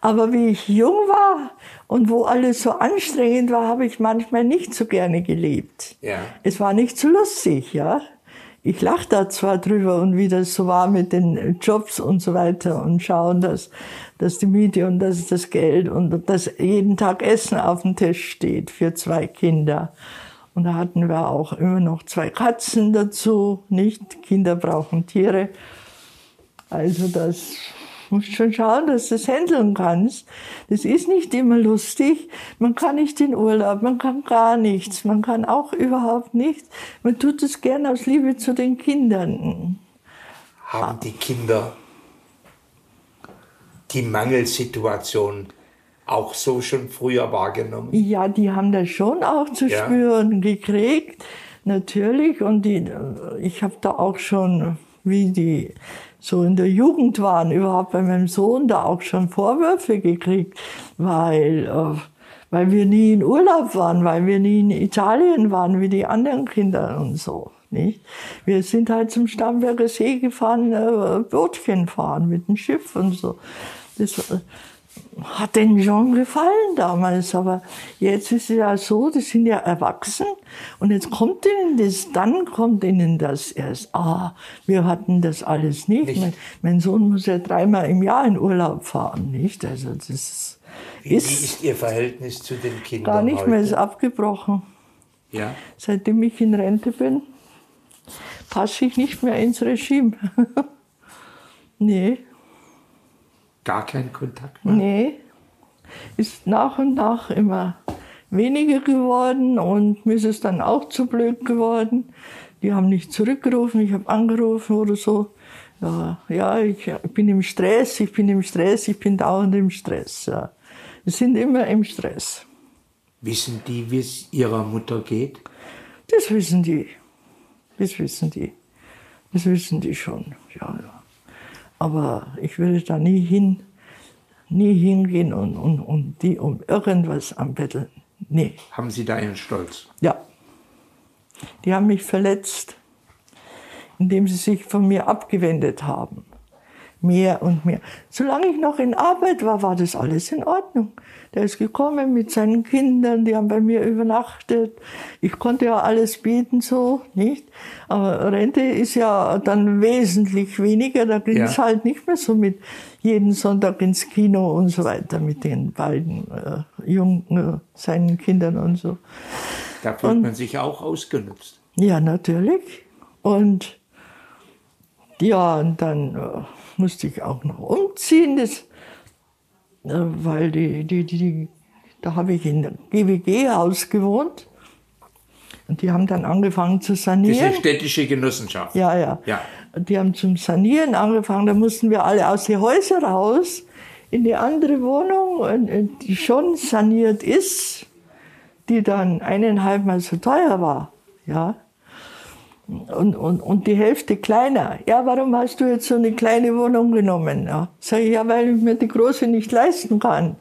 [0.00, 1.50] aber wie ich jung war
[1.86, 5.96] und wo alles so anstrengend war, habe ich manchmal nicht so gerne gelebt.
[6.00, 6.20] Ja.
[6.42, 8.00] Es war nicht so lustig, ja
[8.66, 12.34] ich lache da zwar drüber und wie das so war mit den Jobs und so
[12.34, 13.70] weiter und schauen, dass,
[14.18, 18.28] dass die Miete und dass das Geld und dass jeden Tag Essen auf dem Tisch
[18.28, 19.92] steht für zwei Kinder.
[20.54, 24.22] Und da hatten wir auch immer noch zwei Katzen dazu, nicht?
[24.22, 25.50] Kinder brauchen Tiere.
[26.68, 27.52] Also das
[28.10, 30.26] musst schon schauen, dass du es handeln kannst.
[30.68, 32.28] Das ist nicht immer lustig.
[32.58, 36.68] Man kann nicht in Urlaub, man kann gar nichts, man kann auch überhaupt nichts.
[37.02, 39.78] Man tut es gern aus Liebe zu den Kindern.
[40.66, 41.76] Haben die Kinder
[43.92, 45.46] die Mangelsituation
[46.06, 47.88] auch so schon früher wahrgenommen?
[47.92, 49.84] Ja, die haben das schon auch zu ja.
[49.84, 51.24] spüren gekriegt,
[51.64, 52.40] natürlich.
[52.40, 52.90] Und die,
[53.40, 55.74] ich habe da auch schon, wie die
[56.26, 60.58] so in der Jugend waren, überhaupt bei meinem Sohn da auch schon Vorwürfe gekriegt,
[60.98, 62.00] weil, äh,
[62.50, 66.44] weil wir nie in Urlaub waren, weil wir nie in Italien waren wie die anderen
[66.46, 67.52] Kinder und so.
[67.70, 68.00] Nicht?
[68.44, 73.38] Wir sind halt zum Starnberger See gefahren, äh, Bootchen fahren mit dem Schiff und so.
[73.96, 74.40] Das, äh,
[75.22, 77.62] hat denen schon gefallen damals, aber
[77.98, 80.26] jetzt ist es ja so, die sind ja erwachsen
[80.78, 84.34] und jetzt kommt ihnen das, dann kommt ihnen das erst, ah,
[84.66, 86.06] wir hatten das alles nicht.
[86.06, 86.20] nicht.
[86.20, 89.64] Mein, mein, Sohn muss ja dreimal im Jahr in Urlaub fahren, nicht?
[89.64, 90.60] Also das ist,
[91.02, 93.50] wie, ist, wie ist Ihr Verhältnis zu den Kindern Gar nicht heute?
[93.50, 94.62] mehr, ist abgebrochen.
[95.32, 95.54] Ja.
[95.78, 97.22] Seitdem ich in Rente bin,
[98.50, 100.12] passe ich nicht mehr ins Regime.
[101.78, 102.25] nee
[103.66, 104.74] gar keinen Kontakt mehr?
[104.74, 105.14] Nee.
[106.16, 107.76] Ist nach und nach immer
[108.30, 112.08] weniger geworden und mir ist es dann auch zu blöd geworden.
[112.62, 115.34] Die haben nicht zurückgerufen, ich habe angerufen oder so.
[115.80, 120.26] Ja, ja ich, bin im Stress, ich bin im Stress, ich bin dauernd im Stress.
[120.26, 120.52] Ja.
[121.04, 122.46] Wir sind immer im Stress.
[123.20, 125.40] Wissen die, wie es ihrer Mutter geht?
[126.08, 126.88] Das wissen die.
[127.78, 128.52] Das wissen die.
[129.32, 130.34] Das wissen die schon.
[130.58, 130.95] Ja, ja.
[131.78, 133.62] Aber ich würde da nie hin,
[134.48, 137.88] nie hingehen und, und, und die um irgendwas anbetteln.
[138.28, 138.54] Nee.
[138.72, 139.88] Haben Sie da einen Stolz?
[140.00, 140.16] Ja.
[141.64, 142.76] Die haben mich verletzt,
[143.98, 146.24] indem sie sich von mir abgewendet haben.
[147.02, 147.80] mehr und mehr.
[148.08, 150.92] Solange ich noch in Arbeit war, war das alles in Ordnung.
[151.36, 154.72] Der ist gekommen mit seinen Kindern, die haben bei mir übernachtet.
[155.20, 157.44] Ich konnte ja alles bieten so, nicht?
[157.88, 161.04] Aber Rente ist ja dann wesentlich weniger.
[161.04, 161.64] Da ging es ja.
[161.64, 162.58] halt nicht mehr so mit
[163.02, 168.56] jeden Sonntag ins Kino und so weiter mit den beiden äh, Jungen, äh, seinen Kindern
[168.56, 168.96] und so.
[169.82, 171.60] Da fühlt und, man sich auch ausgenutzt.
[171.76, 172.86] Ja, natürlich.
[173.20, 173.78] Und
[175.20, 176.44] ja, und dann äh,
[176.78, 178.38] musste ich auch noch umziehen.
[178.38, 178.64] Das
[179.88, 181.48] weil die, die, die,
[182.02, 184.48] da habe ich in GWG-Haus gewohnt.
[185.68, 187.34] Und die haben dann angefangen zu sanieren.
[187.34, 188.74] Diese städtische Genossenschaft.
[188.76, 189.18] Ja, ja.
[189.26, 189.40] ja.
[189.76, 191.46] Die haben zum Sanieren angefangen.
[191.46, 193.64] Da mussten wir alle aus den Häusern raus
[194.10, 197.86] in die andere Wohnung, die schon saniert ist,
[198.68, 200.92] die dann eineinhalb Mal so teuer war.
[201.26, 201.56] Ja
[202.68, 204.78] und, und, und die Hälfte kleiner.
[204.86, 207.46] Ja, warum hast du jetzt so eine kleine Wohnung genommen?
[207.46, 210.36] Ja, sag ich, ja, weil ich mir die große nicht leisten kann.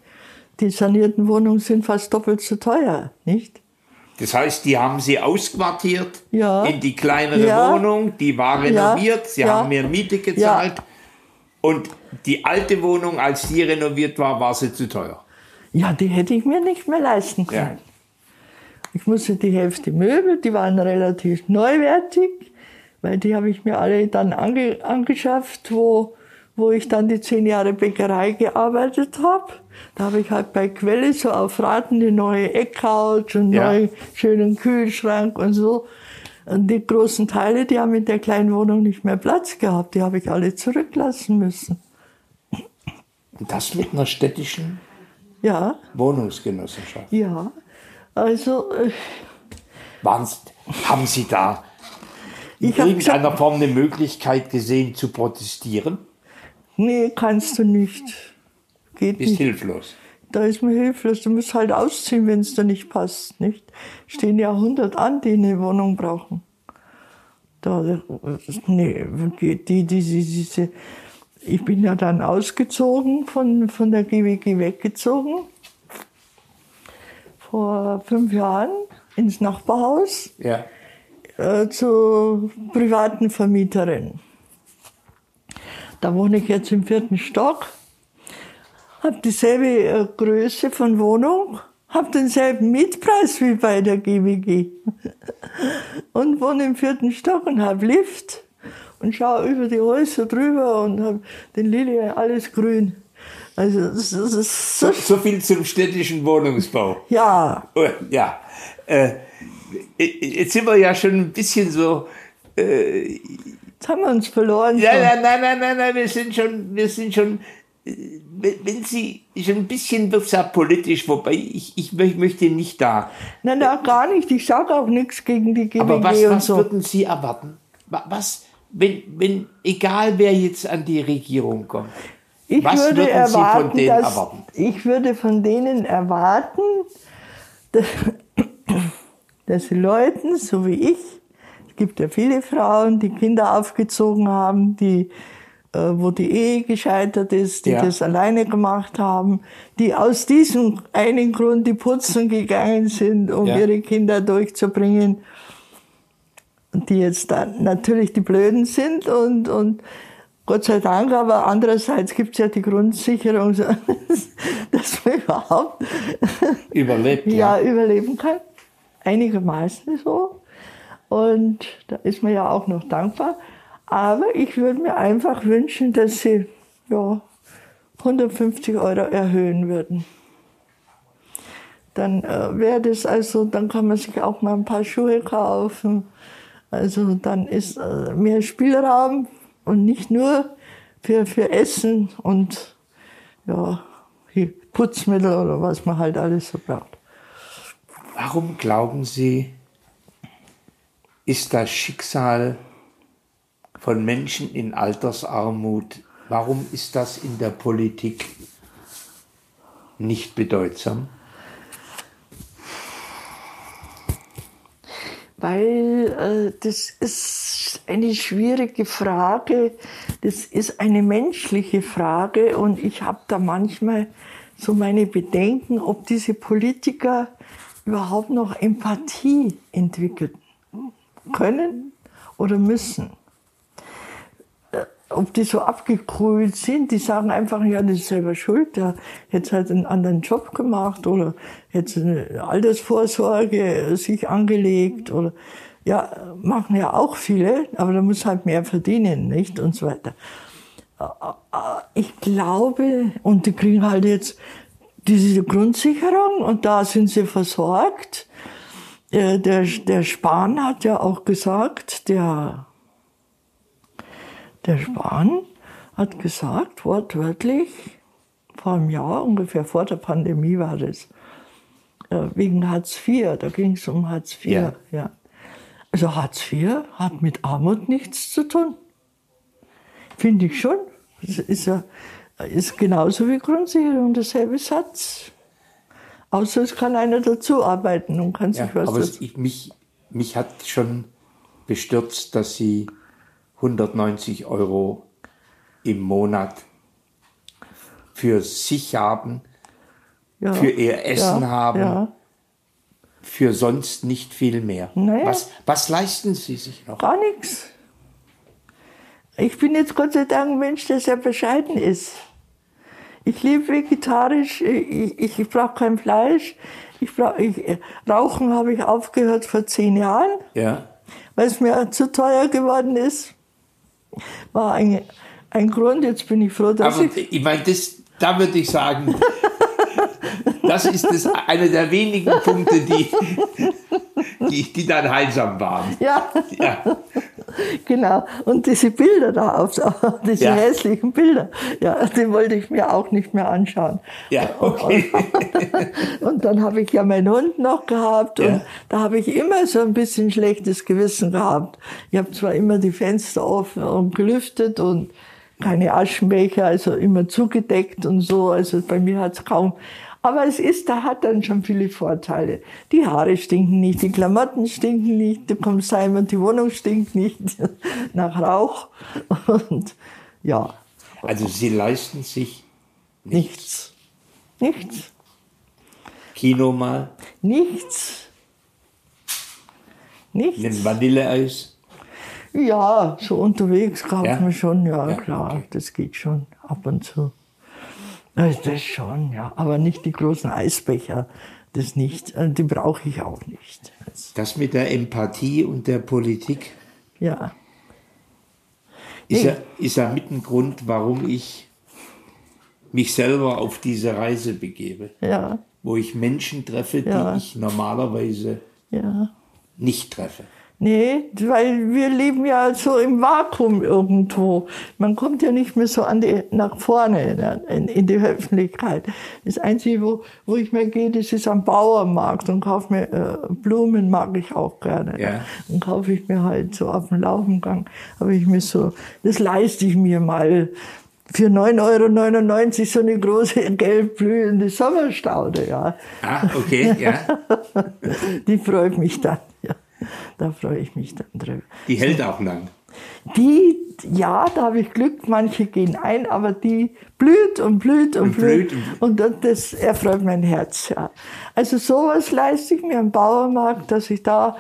[0.60, 3.62] Die sanierten Wohnungen sind fast doppelt so teuer, nicht?
[4.20, 6.64] Das heißt, die haben sie ausquartiert ja.
[6.66, 7.74] in die kleinere ja.
[7.74, 9.30] Wohnung, die war renoviert, ja.
[9.30, 10.76] sie haben mehr Miete gezahlt
[11.60, 11.90] und
[12.26, 15.24] die alte Wohnung, als die renoviert war, war sie zu teuer.
[15.74, 17.80] Ja, die hätte ich mir nicht mehr leisten können.
[18.96, 22.30] Ich musste die Hälfte Möbel, die waren relativ neuwertig,
[23.02, 26.16] weil die habe ich mir alle dann ange, angeschafft, wo,
[26.56, 29.52] wo ich dann die zehn Jahre Bäckerei gearbeitet habe.
[29.96, 33.74] Da habe ich halt bei Quelle so auf Raten die neue Eckcouch und ja.
[33.74, 35.88] neuen schönen Kühlschrank und so.
[36.46, 39.96] Und die großen Teile, die haben in der kleinen Wohnung nicht mehr Platz gehabt.
[39.96, 41.82] Die habe ich alle zurücklassen müssen.
[43.42, 44.80] Das mit einer städtischen
[45.42, 45.76] ja.
[45.96, 47.12] Wohnungsgenossenschaft?
[47.12, 47.52] Ja.
[48.16, 48.72] Also.
[48.74, 48.92] Äh,
[50.04, 51.64] haben Sie da
[52.60, 55.98] in irgendeiner Form eine Möglichkeit gesehen zu protestieren?
[56.78, 58.04] Nee, kannst du nicht.
[58.98, 59.38] Geht Bist nicht.
[59.40, 59.96] hilflos.
[60.32, 61.22] Da ist man hilflos.
[61.22, 63.40] Du musst halt ausziehen, wenn es da nicht passt.
[63.40, 63.72] Nicht?
[64.08, 66.44] Stehen ja 100 an, die eine Wohnung brauchen.
[67.62, 68.02] Da,
[68.68, 69.06] nee,
[69.42, 70.70] die, die, diese, diese,
[71.42, 75.48] ich bin ja dann ausgezogen, von, von der GWG weggezogen
[77.50, 78.72] vor fünf Jahren
[79.16, 80.66] ins Nachbarhaus ja.
[81.38, 84.20] äh, zur privaten Vermieterin.
[86.02, 87.68] Da wohne ich jetzt im vierten Stock,
[89.02, 94.68] habe dieselbe äh, Größe von Wohnung, habe denselben Mietpreis wie bei der GWG
[96.14, 98.44] und wohne im vierten Stock und habe Lift
[99.00, 101.20] und schaue über die Häuser drüber und habe
[101.56, 102.96] den Lilien alles grün.
[103.56, 106.98] Also das, ist so, so, viel zum städtischen Wohnungsbau.
[107.08, 107.70] Ja.
[107.74, 108.40] Oh, ja.
[108.86, 109.12] Äh,
[109.98, 112.08] jetzt sind wir ja schon ein bisschen so.
[112.58, 114.78] Äh, jetzt haben wir uns verloren.
[114.78, 117.40] Ja, nein, nein, nein, nein, nein, wir sind schon, wir sind schon.
[117.86, 123.10] Äh, wenn Sie schon ein bisschen wird ja politisch, wobei ich, ich möchte nicht da.
[123.44, 124.30] Nein, nein, gar nicht.
[124.30, 126.58] Ich sage auch nichts gegen die GWG Aber was, was so.
[126.58, 127.58] würden Sie erwarten?
[127.88, 131.90] Was, wenn, wenn, egal wer jetzt an die Regierung kommt,
[132.48, 134.44] ich Was würde erwarten, dass, erwarten?
[134.54, 136.62] Ich würde von denen erwarten,
[137.72, 137.86] dass,
[139.48, 140.98] dass die Leuten, so wie ich,
[141.68, 145.10] es gibt ja viele Frauen, die Kinder aufgezogen haben, die,
[145.74, 147.84] äh, wo die Ehe gescheitert ist, die ja.
[147.84, 149.42] das alleine gemacht haben,
[149.80, 153.58] die aus diesem einen Grund die putzen gegangen sind, um ja.
[153.58, 155.24] ihre Kinder durchzubringen,
[156.74, 159.82] die jetzt dann natürlich die Blöden sind und, und
[160.46, 163.54] Gott sei Dank, aber andererseits gibt es ja die Grundsicherung,
[164.72, 165.84] dass man überhaupt
[166.72, 167.58] überlebt, ja.
[167.58, 168.38] ja, überleben kann.
[169.04, 170.42] Einigermaßen so.
[171.10, 173.38] Und da ist man ja auch noch dankbar.
[173.88, 176.48] Aber ich würde mir einfach wünschen, dass sie
[176.90, 177.22] ja,
[178.00, 180.06] 150 Euro erhöhen würden.
[181.96, 186.06] Dann äh, wäre das also, dann kann man sich auch mal ein paar Schuhe kaufen.
[186.70, 189.28] Also dann ist äh, mehr Spielraum
[189.66, 190.56] und nicht nur
[191.04, 192.76] für, für Essen und
[193.46, 193.84] ja,
[194.76, 196.98] Putzmittel oder was man halt alles so braucht.
[198.16, 199.54] Warum glauben Sie,
[201.26, 202.58] ist das Schicksal
[203.80, 208.26] von Menschen in Altersarmut, warum ist das in der Politik
[209.98, 211.08] nicht bedeutsam?
[215.46, 219.74] Weil äh, das ist eine schwierige Frage,
[220.22, 224.08] das ist eine menschliche Frage und ich habe da manchmal
[224.58, 227.28] so meine Bedenken, ob diese Politiker
[227.86, 230.34] überhaupt noch Empathie entwickeln
[231.32, 231.92] können
[232.38, 233.12] oder müssen.
[235.10, 238.96] Äh, ob die so abgekrüht sind, die sagen einfach, ja, das ist selber schuld, der
[239.30, 241.34] hätte halt einen anderen Job gemacht oder
[241.70, 245.34] hätte eine Altersvorsorge sich angelegt oder,
[245.84, 250.16] ja, machen ja auch viele, aber da muss halt mehr verdienen, nicht, und so weiter.
[251.94, 254.40] Ich glaube, und die kriegen halt jetzt
[255.08, 258.28] diese Grundsicherung und da sind sie versorgt.
[259.12, 262.66] Der, der Spahn hat ja auch gesagt, der
[264.66, 265.42] der Spahn
[265.96, 267.70] hat gesagt, wortwörtlich,
[268.56, 271.08] vor einem Jahr, ungefähr vor der Pandemie war das,
[272.10, 274.46] äh, wegen Hartz IV, da ging es um Hartz IV.
[274.46, 274.74] Ja.
[274.92, 275.12] ja.
[275.92, 278.76] Also Hartz IV hat mit Armut nichts zu tun.
[280.18, 280.78] Finde ich schon.
[281.22, 281.84] Das ist, ja,
[282.50, 285.32] ist genauso wie Grundsicherung derselbe Satz.
[286.32, 289.24] Außer es kann einer dazu arbeiten und kann sich ja, was aber dazu.
[289.24, 289.72] Ich, mich,
[290.10, 291.06] mich hat schon
[291.68, 292.88] bestürzt, dass Sie
[293.58, 295.04] 190 Euro
[295.84, 296.64] im Monat
[298.14, 299.42] für sich haben,
[300.40, 302.12] ja, für ihr Essen ja, haben, ja.
[303.22, 304.90] für sonst nicht viel mehr.
[304.96, 305.26] Naja.
[305.26, 306.98] Was, was leisten Sie sich noch?
[306.98, 307.68] Gar nichts.
[309.38, 312.14] Ich bin jetzt Gott sei Dank ein Mensch, der sehr bescheiden ist.
[313.26, 316.56] Ich lebe vegetarisch, ich, ich, ich brauche kein Fleisch.
[317.02, 317.78] Ich brauch, ich,
[318.10, 320.88] Rauchen habe ich aufgehört vor zehn Jahren, ja.
[321.36, 323.35] weil es mir zu teuer geworden ist
[324.54, 325.02] war ein,
[325.50, 326.04] ein Grund.
[326.04, 327.32] Jetzt bin ich froh, dass Aber ich.
[327.32, 329.16] Ich meine, das, da würde ich sagen,
[330.64, 333.10] das ist das, einer der wenigen Punkte, die,
[334.50, 335.96] die, die dann heilsam waren.
[336.00, 336.32] Ja.
[336.58, 336.98] ja.
[337.86, 338.26] Genau.
[338.46, 339.72] Und diese Bilder da, auf,
[340.26, 340.54] diese ja.
[340.54, 341.50] hässlichen Bilder,
[341.82, 344.00] ja, die wollte ich mir auch nicht mehr anschauen.
[344.30, 345.12] Ja, okay.
[346.22, 348.62] Und, und dann habe ich ja meinen Hund noch gehabt und ja.
[348.90, 351.78] da habe ich immer so ein bisschen schlechtes Gewissen gehabt.
[352.12, 355.12] Ich habe zwar immer die Fenster offen und gelüftet und
[355.62, 358.52] keine Aschenbecher, also immer zugedeckt und so.
[358.52, 359.74] Also bei mir hat es kaum
[360.26, 362.64] aber es ist, da hat dann schon viele Vorteile.
[362.92, 367.14] Die Haare stinken nicht, die Klamotten stinken nicht, du kommst heim und die Wohnung stinkt
[367.14, 367.40] nicht
[368.14, 368.88] nach Rauch.
[369.46, 369.96] Und
[370.42, 370.74] ja.
[371.22, 372.64] Also Sie leisten sich
[373.24, 373.94] nichts.
[374.60, 374.88] Nichts.
[374.88, 375.12] nichts.
[376.34, 377.12] Kino mal?
[377.44, 378.24] Nichts.
[380.34, 380.66] Nichts.
[380.66, 381.78] Ein Vanilleeis?
[382.52, 384.42] Ja, so unterwegs kaufen ja?
[384.42, 385.68] wir schon, ja, ja klar, okay.
[385.70, 387.32] das geht schon ab und zu.
[388.36, 389.54] Das schon, ja.
[389.56, 391.28] Aber nicht die großen Eisbecher.
[391.74, 392.36] Das nicht.
[392.36, 393.94] Äh, die brauche ich auch nicht.
[394.36, 396.72] Das mit der Empathie und der Politik.
[397.20, 397.54] Ja.
[399.28, 401.68] Ist, ja, ist ja mit ein Grund, warum ich
[402.92, 405.12] mich selber auf diese Reise begebe.
[405.22, 405.60] Ja.
[405.82, 407.36] Wo ich Menschen treffe, die ja.
[407.36, 409.30] ich normalerweise ja.
[409.78, 410.44] nicht treffe.
[410.78, 414.68] Nee, weil wir leben ja so im Vakuum irgendwo.
[414.98, 419.06] Man kommt ja nicht mehr so an die, nach vorne in, in die Öffentlichkeit.
[419.46, 423.38] Das Einzige, wo, wo ich mehr gehe, das ist am Bauernmarkt und kaufe mir äh,
[423.50, 425.20] Blumen, mag ich auch gerne.
[425.20, 425.42] Ja.
[425.70, 427.86] Und kaufe ich mir halt so auf dem Laufengang,
[428.20, 428.92] habe ich mir so,
[429.24, 430.70] das leiste ich mir mal
[431.34, 435.96] für 9,99 Euro so eine große gelb blühende Sommerstaude, ja.
[436.22, 437.14] Ah, okay, ja.
[438.48, 439.38] Die freut mich dann.
[440.38, 441.62] Da freue ich mich dann drüber.
[441.88, 442.68] Die hält auch lang.
[443.36, 443.78] Die,
[444.14, 448.38] ja, da habe ich Glück, manche gehen ein, aber die blüht und blüht und, und
[448.38, 448.74] blüht.
[449.00, 451.10] Und, und das erfreut mein Herz, ja.
[451.56, 454.56] Also sowas leiste ich mir am Bauermarkt, dass ich da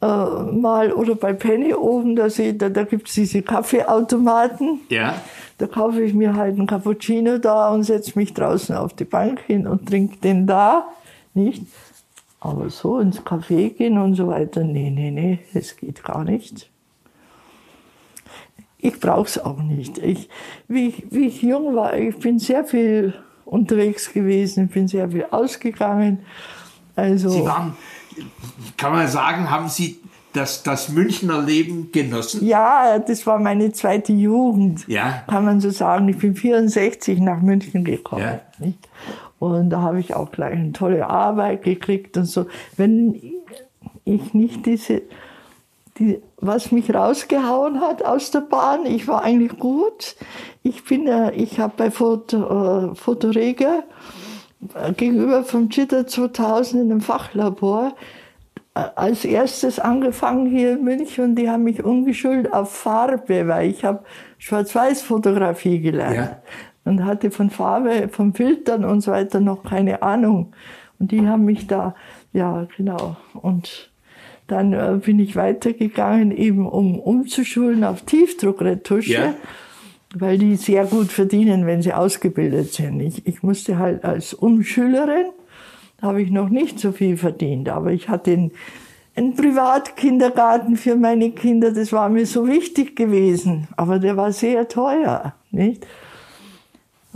[0.00, 4.80] äh, mal, oder bei Penny oben, dass ich, da, da gibt es diese Kaffeeautomaten.
[4.88, 5.14] Ja.
[5.58, 9.40] Da kaufe ich mir halt einen Cappuccino da und setze mich draußen auf die Bank
[9.46, 10.88] hin und trinke den da,
[11.34, 11.62] nicht?
[12.46, 16.70] Aber so ins Café gehen und so weiter, nee, nee, nee, es geht gar nicht.
[18.78, 19.98] Ich brauche es auch nicht.
[19.98, 20.28] Ich,
[20.68, 25.26] wie, ich, wie ich jung war, ich bin sehr viel unterwegs gewesen, bin sehr viel
[25.28, 26.20] ausgegangen.
[26.94, 27.76] Also, Sie waren,
[28.76, 29.98] kann man sagen, haben Sie
[30.32, 32.46] das, das Münchner Leben genossen?
[32.46, 35.24] Ja, das war meine zweite Jugend, ja.
[35.26, 36.08] kann man so sagen.
[36.08, 38.22] Ich bin 64 nach München gekommen.
[38.22, 38.68] Ja.
[39.38, 42.46] Und da habe ich auch gleich eine tolle Arbeit gekriegt und so.
[42.76, 43.20] Wenn
[44.04, 45.02] ich nicht diese,
[45.98, 50.16] die, was mich rausgehauen hat aus der Bahn, ich war eigentlich gut.
[50.62, 53.82] Ich bin, äh, ich habe bei Foto, äh, Fotorega
[54.74, 57.94] äh, gegenüber vom Jitter 2000 in einem Fachlabor
[58.74, 63.70] äh, als erstes angefangen hier in München und die haben mich umgeschult auf Farbe, weil
[63.70, 64.02] ich habe
[64.38, 66.16] Schwarz-Weiß-Fotografie gelernt.
[66.16, 66.38] Ja
[66.86, 70.52] und hatte von Farbe, von Filtern und so weiter noch keine Ahnung.
[70.98, 71.94] Und die haben mich da,
[72.32, 73.16] ja, genau.
[73.34, 73.90] Und
[74.46, 79.12] dann äh, bin ich weitergegangen, eben um umzuschulen auf Tiefdruckretusche.
[79.12, 79.34] Ja.
[80.14, 83.00] weil die sehr gut verdienen, wenn sie ausgebildet sind.
[83.00, 85.26] Ich, ich musste halt als Umschülerin,
[86.00, 88.50] habe ich noch nicht so viel verdient, aber ich hatte einen,
[89.14, 94.68] einen Privatkindergarten für meine Kinder, das war mir so wichtig gewesen, aber der war sehr
[94.68, 95.86] teuer, nicht?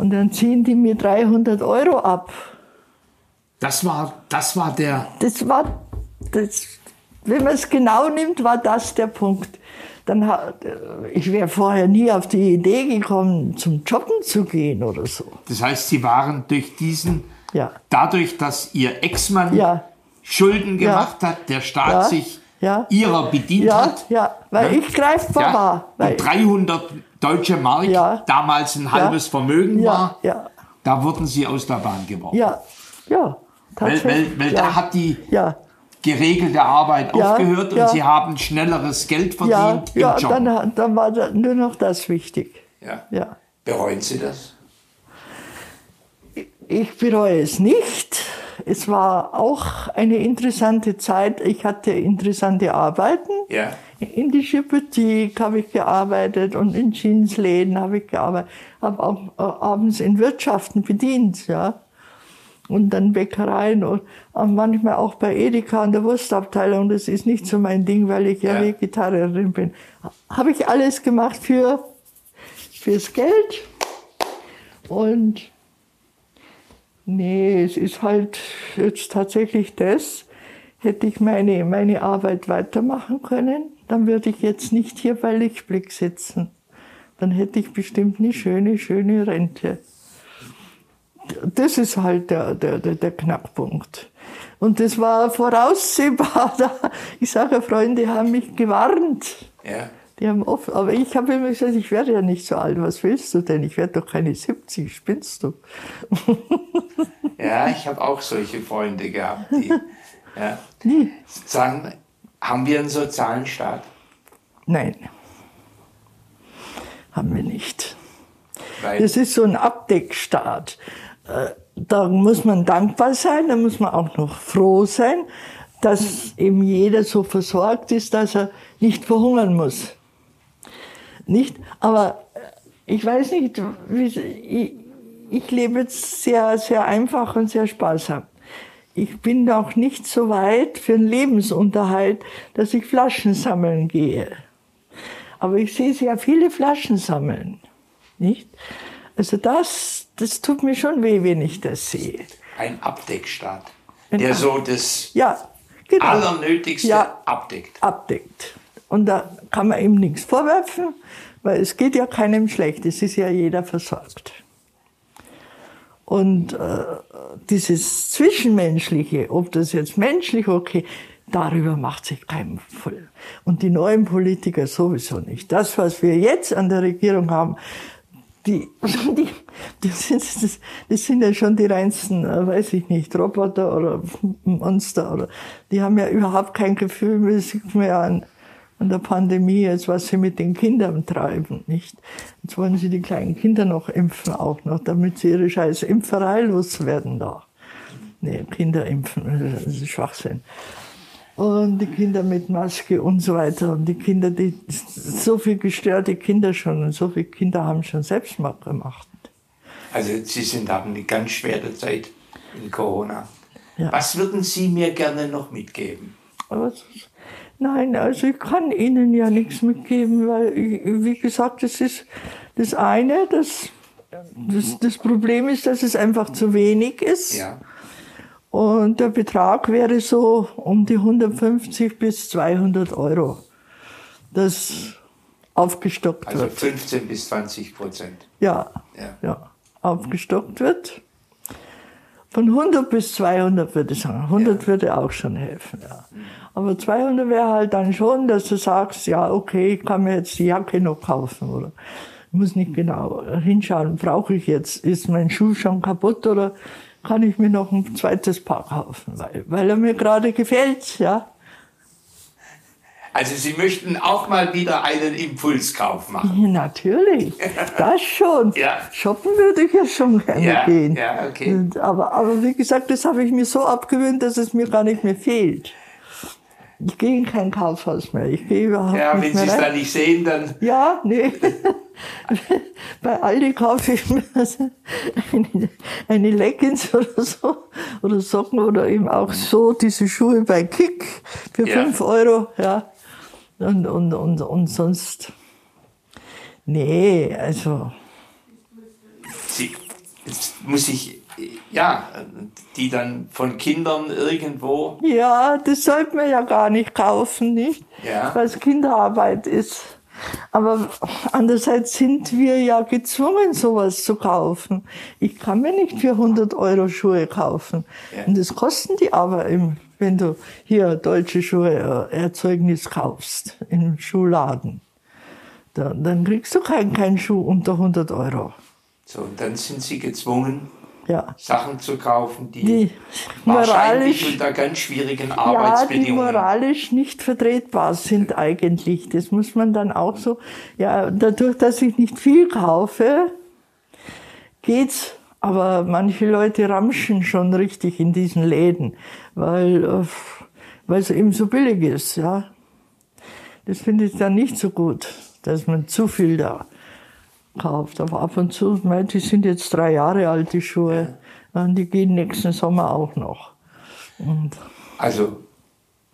[0.01, 2.33] Und dann ziehen die mir 300 Euro ab.
[3.59, 5.07] Das war, das war der.
[5.21, 5.83] Das war,
[6.33, 6.67] das,
[7.25, 9.61] wenn man es genau nimmt, war das der Punkt
[10.07, 10.67] dann hat,
[11.13, 15.25] ich wäre vorher nie auf die Idee gekommen, zum Jobben zu gehen oder so.
[15.47, 17.23] Das heißt, Sie waren durch diesen,
[17.53, 17.71] ja.
[17.91, 19.85] dadurch, dass Ihr Ex-Mann ja.
[20.23, 21.29] Schulden gemacht ja.
[21.29, 22.41] hat, der Staat sich
[22.89, 24.07] ihrer bedient hat.
[24.11, 25.93] Ja, weil ich greifbar war.
[25.97, 27.87] Weil 300 deutsche Mark,
[28.27, 30.19] damals ein halbes Vermögen war,
[30.83, 32.37] da wurden Sie aus der Bahn geworfen.
[32.37, 32.63] Ja,
[33.07, 33.37] ja.
[33.77, 35.17] Weil, weil, weil da hat die,
[36.03, 37.85] geregelte Arbeit ja, aufgehört ja.
[37.85, 40.31] und Sie haben schnelleres Geld verdient ja, im Job.
[40.31, 42.55] Dann, dann war nur noch das wichtig.
[42.81, 43.03] Ja.
[43.11, 43.37] Ja.
[43.65, 44.55] Bereuen Sie das?
[46.69, 48.10] Ich bereue es nicht.
[48.67, 51.41] Es war auch eine interessante Zeit.
[51.41, 53.33] Ich hatte interessante Arbeiten.
[53.49, 53.73] Ja.
[53.99, 58.51] In die Boutique habe ich gearbeitet und in Jeansläden habe ich gearbeitet.
[58.81, 61.47] Habe auch äh, abends in Wirtschaften bedient.
[61.47, 61.81] Ja
[62.71, 64.03] und dann Bäckereien und
[64.33, 66.89] manchmal auch bei Edeka an der Wurstabteilung.
[66.89, 68.63] Das ist nicht so mein Ding, weil ich ja, ja.
[68.63, 69.75] Vegetarierin bin.
[70.31, 71.85] Habe ich alles gemacht für
[72.73, 73.69] fürs Geld
[74.89, 75.50] und
[77.17, 78.39] nee, es ist halt
[78.77, 80.27] jetzt tatsächlich das.
[80.79, 85.93] Hätte ich meine, meine Arbeit weitermachen können, dann würde ich jetzt nicht hier bei Lichtblick
[85.93, 86.51] sitzen.
[87.19, 89.79] Dann hätte ich bestimmt eine schöne, schöne Rente
[91.55, 94.11] das ist halt der, der, der, der Knackpunkt.
[94.59, 96.57] Und das war voraussehbar.
[97.21, 99.37] Ich sage, Freunde haben mich gewarnt.
[99.65, 99.91] Ja.
[100.21, 102.81] Die haben oft, aber ich habe immer gesagt, ich werde ja nicht so alt.
[102.81, 103.63] Was willst du denn?
[103.63, 105.55] Ich werde doch keine 70, spinnst du?
[107.39, 109.73] Ja, ich habe auch solche Freunde gehabt, die
[110.37, 110.59] ja,
[111.47, 111.95] sagen,
[112.39, 113.83] haben wir einen sozialen Staat?
[114.67, 114.95] Nein,
[117.13, 117.97] haben wir nicht.
[118.83, 120.77] Weil das ist so ein Abdeckstaat
[121.89, 125.25] da muss man dankbar sein, da muss man auch noch froh sein,
[125.81, 128.51] dass eben jeder so versorgt ist, dass er
[128.81, 129.95] nicht verhungern muss.
[131.31, 131.57] Nicht?
[131.79, 132.25] Aber
[132.87, 134.73] ich weiß nicht, ich,
[135.31, 138.25] ich lebe jetzt sehr, sehr einfach und sehr sparsam.
[138.95, 142.25] Ich bin auch nicht so weit für einen Lebensunterhalt,
[142.55, 144.33] dass ich Flaschen sammeln gehe.
[145.39, 147.61] Aber ich sehe sehr viele Flaschen sammeln.
[148.19, 148.49] Nicht?
[149.17, 152.27] Also das, das tut mir schon weh, wenn ich das sehe.
[152.59, 153.71] Ein Abdeckstaat,
[154.11, 155.49] der so das ja,
[155.87, 156.07] genau.
[156.07, 157.81] Allernötigste ja, abdeckt.
[157.81, 158.55] Abdeckt.
[158.91, 160.95] Und da kann man ihm nichts vorwerfen,
[161.43, 164.33] weil es geht ja keinem schlecht, es ist ja jeder versorgt.
[166.05, 166.57] Und äh,
[167.49, 170.85] dieses Zwischenmenschliche, ob das jetzt menschlich okay,
[171.31, 173.09] darüber macht sich keinem voll.
[173.45, 175.53] Und die neuen Politiker sowieso nicht.
[175.53, 177.55] Das, was wir jetzt an der Regierung haben,
[178.45, 178.67] die,
[179.17, 179.29] die,
[179.83, 184.03] das, sind, das, das sind ja schon die reinsten, äh, weiß ich nicht, Roboter oder
[184.45, 185.29] Monster oder,
[185.71, 187.41] die haben ja überhaupt kein Gefühl,
[187.75, 188.25] ja an,
[188.81, 191.97] an der Pandemie jetzt, was sie mit den Kindern treiben, nicht?
[192.43, 196.41] Jetzt wollen sie die kleinen Kinder noch impfen auch noch, damit sie ihre scheiß Impferei
[196.41, 197.45] loswerden da.
[198.21, 200.43] Nee, Kinder impfen, das ist Schwachsinn
[201.41, 203.73] und die Kinder mit Maske und so weiter.
[203.73, 208.03] Und die Kinder, die so viel gestörte Kinder schon und so viele Kinder haben schon
[208.03, 209.09] Selbstmord gemacht.
[209.93, 212.11] Also Sie sind haben eine ganz schwere Zeit
[212.63, 213.27] in Corona.
[213.79, 213.91] Ja.
[213.91, 216.15] Was würden Sie mir gerne noch mitgeben?
[216.51, 216.85] Was?
[217.63, 222.07] Nein, also ich kann Ihnen ja nichts mitgeben, weil, wie gesagt, das ist
[222.57, 223.69] das eine, das,
[224.35, 227.37] das, das Problem ist, dass es einfach zu wenig ist.
[227.37, 227.61] Ja.
[228.49, 233.45] Und der Betrag wäre so um die 150 bis 200 Euro,
[234.33, 234.95] das
[235.53, 236.53] aufgestockt also wird.
[236.53, 238.27] Also 15 bis 20 Prozent.
[238.41, 239.51] Ja, ja, ja,
[239.83, 241.03] aufgestockt wird.
[242.33, 244.23] Von 100 bis 200 würde ich sagen.
[244.23, 244.67] 100 ja.
[244.69, 246.05] würde auch schon helfen, ja.
[246.55, 250.39] Aber 200 wäre halt dann schon, dass du sagst, ja, okay, ich kann mir jetzt
[250.39, 251.73] die Jacke noch kaufen, oder?
[252.33, 256.53] Ich muss nicht genau hinschauen, brauche ich jetzt, ist mein Schuh schon kaputt oder
[257.03, 261.29] kann ich mir noch ein zweites Paar kaufen, weil, weil er mir gerade gefällt, ja.
[263.13, 266.53] Also Sie möchten auch mal wieder einen Impulskauf machen?
[266.53, 267.35] Natürlich,
[267.77, 268.53] das schon.
[268.57, 268.79] ja.
[268.93, 270.95] Shoppen würde ich ja schon gerne ja, gehen.
[270.95, 271.69] Ja, okay.
[271.81, 275.03] Aber, aber wie gesagt, das habe ich mir so abgewöhnt, dass es mir gar nicht
[275.03, 275.73] mehr fehlt.
[276.87, 278.27] Ich gehe in kein Kaufhaus mehr.
[278.27, 279.45] Ich gehe überhaupt ja, nicht mehr.
[279.45, 280.55] Ja, wenn Sie es da nicht sehen, dann.
[280.61, 281.33] Ja, nee.
[283.03, 284.23] Bei Aldi kaufe ich mir
[285.33, 285.69] eine,
[286.09, 287.65] eine Leggings oder so,
[288.01, 291.05] oder Socken oder eben auch so diese Schuhe bei Kick
[291.53, 291.83] für ja.
[291.83, 292.91] 5 Euro, ja.
[293.61, 295.33] Und, und, und, und sonst,
[296.65, 297.93] nee, also.
[299.49, 299.77] Sie,
[300.25, 301.21] jetzt muss ich,
[301.71, 302.09] ja,
[302.77, 304.99] die dann von Kindern irgendwo.
[305.03, 307.85] Ja, das sollte man ja gar nicht kaufen, nicht?
[308.03, 308.35] Ja.
[308.35, 309.83] Weil es Kinderarbeit ist.
[310.53, 310.89] Aber
[311.33, 314.85] andererseits sind wir ja gezwungen, sowas zu kaufen.
[315.19, 317.85] Ich kann mir nicht für 100 Euro Schuhe kaufen.
[318.17, 318.25] Ja.
[318.25, 323.99] Und das kosten die aber, im, wenn du hier deutsche Schuhe äh, Erzeugnis kaufst, im
[323.99, 324.81] Schuhladen.
[325.75, 328.53] Dann, dann kriegst du keinen kein Schuh unter 100 Euro.
[329.05, 330.69] So, und dann sind sie gezwungen,
[331.11, 331.35] ja.
[331.37, 332.91] Sachen zu kaufen, die, die
[333.45, 336.19] wahrscheinlich unter ganz schwierigen Arbeitsbedingungen.
[336.19, 339.09] Ja, die moralisch nicht vertretbar sind eigentlich.
[339.09, 340.39] Das muss man dann auch so,
[340.79, 343.33] ja, dadurch, dass ich nicht viel kaufe,
[344.63, 345.15] geht's.
[345.41, 348.95] Aber manche Leute ramschen schon richtig in diesen Läden,
[349.35, 350.07] weil, äh,
[350.87, 352.45] weil es eben so billig ist, ja.
[353.65, 356.67] Das finde ich dann nicht so gut, dass man zu viel da
[357.55, 358.01] gekauft.
[358.01, 361.19] Aber ab und zu, mein, die sind jetzt drei Jahre alt, die Schuhe.
[361.53, 363.53] Und die gehen nächsten Sommer auch noch.
[364.19, 364.51] Und
[364.99, 365.39] also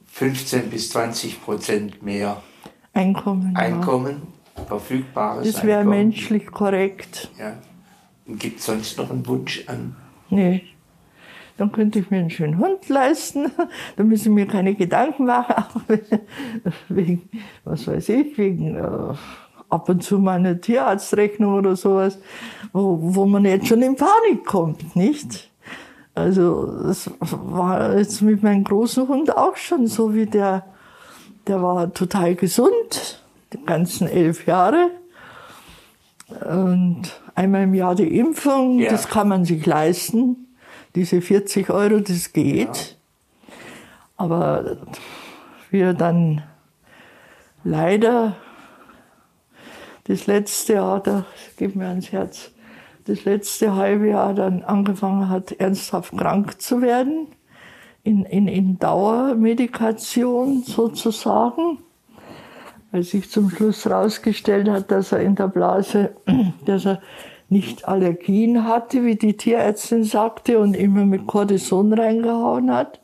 [0.07, 2.43] 15 bis 20 Prozent mehr
[2.97, 3.55] Einkommen.
[3.55, 4.23] Einkommen,
[4.57, 4.65] ja.
[4.65, 7.31] verfügbares Das wäre menschlich korrekt.
[7.39, 7.59] Ja.
[8.29, 9.97] Gibt es sonst noch einen Wunsch an?
[10.31, 10.65] Nee.
[11.57, 13.51] Dann könnte ich mir einen schönen Hund leisten.
[13.97, 15.83] Da müssen mir keine Gedanken machen,
[16.89, 17.29] wegen,
[17.65, 19.15] was weiß ich, wegen äh,
[19.71, 22.19] ab und zu mal Tierarztrechnung oder sowas,
[22.73, 25.51] wo, wo man jetzt schon in Panik kommt, nicht?
[26.15, 30.65] Also das war jetzt mit meinem großen Hund auch schon so, wie der,
[31.47, 33.23] der war total gesund,
[33.53, 34.91] die ganzen elf Jahre.
[36.29, 38.91] Und einmal im Jahr die Impfung, ja.
[38.91, 40.49] das kann man sich leisten.
[40.95, 42.97] Diese 40 Euro, das geht.
[43.47, 43.55] Ja.
[44.17, 44.79] Aber
[45.71, 46.43] wir dann
[47.63, 48.37] leider
[50.05, 51.27] das letzte Jahr, da
[51.57, 52.53] geht mir ans Herz,
[53.05, 57.29] das letzte halbe Jahr dann angefangen hat, ernsthaft krank zu werden,
[58.03, 61.79] in, in, in Dauermedikation sozusagen,
[62.97, 66.17] weil sich zum Schluss herausgestellt hat, dass er in der Blase,
[66.65, 67.03] dass er
[67.51, 73.03] nicht Allergien hatte, wie die Tierärztin sagte, und immer mit Cortison reingehauen hat.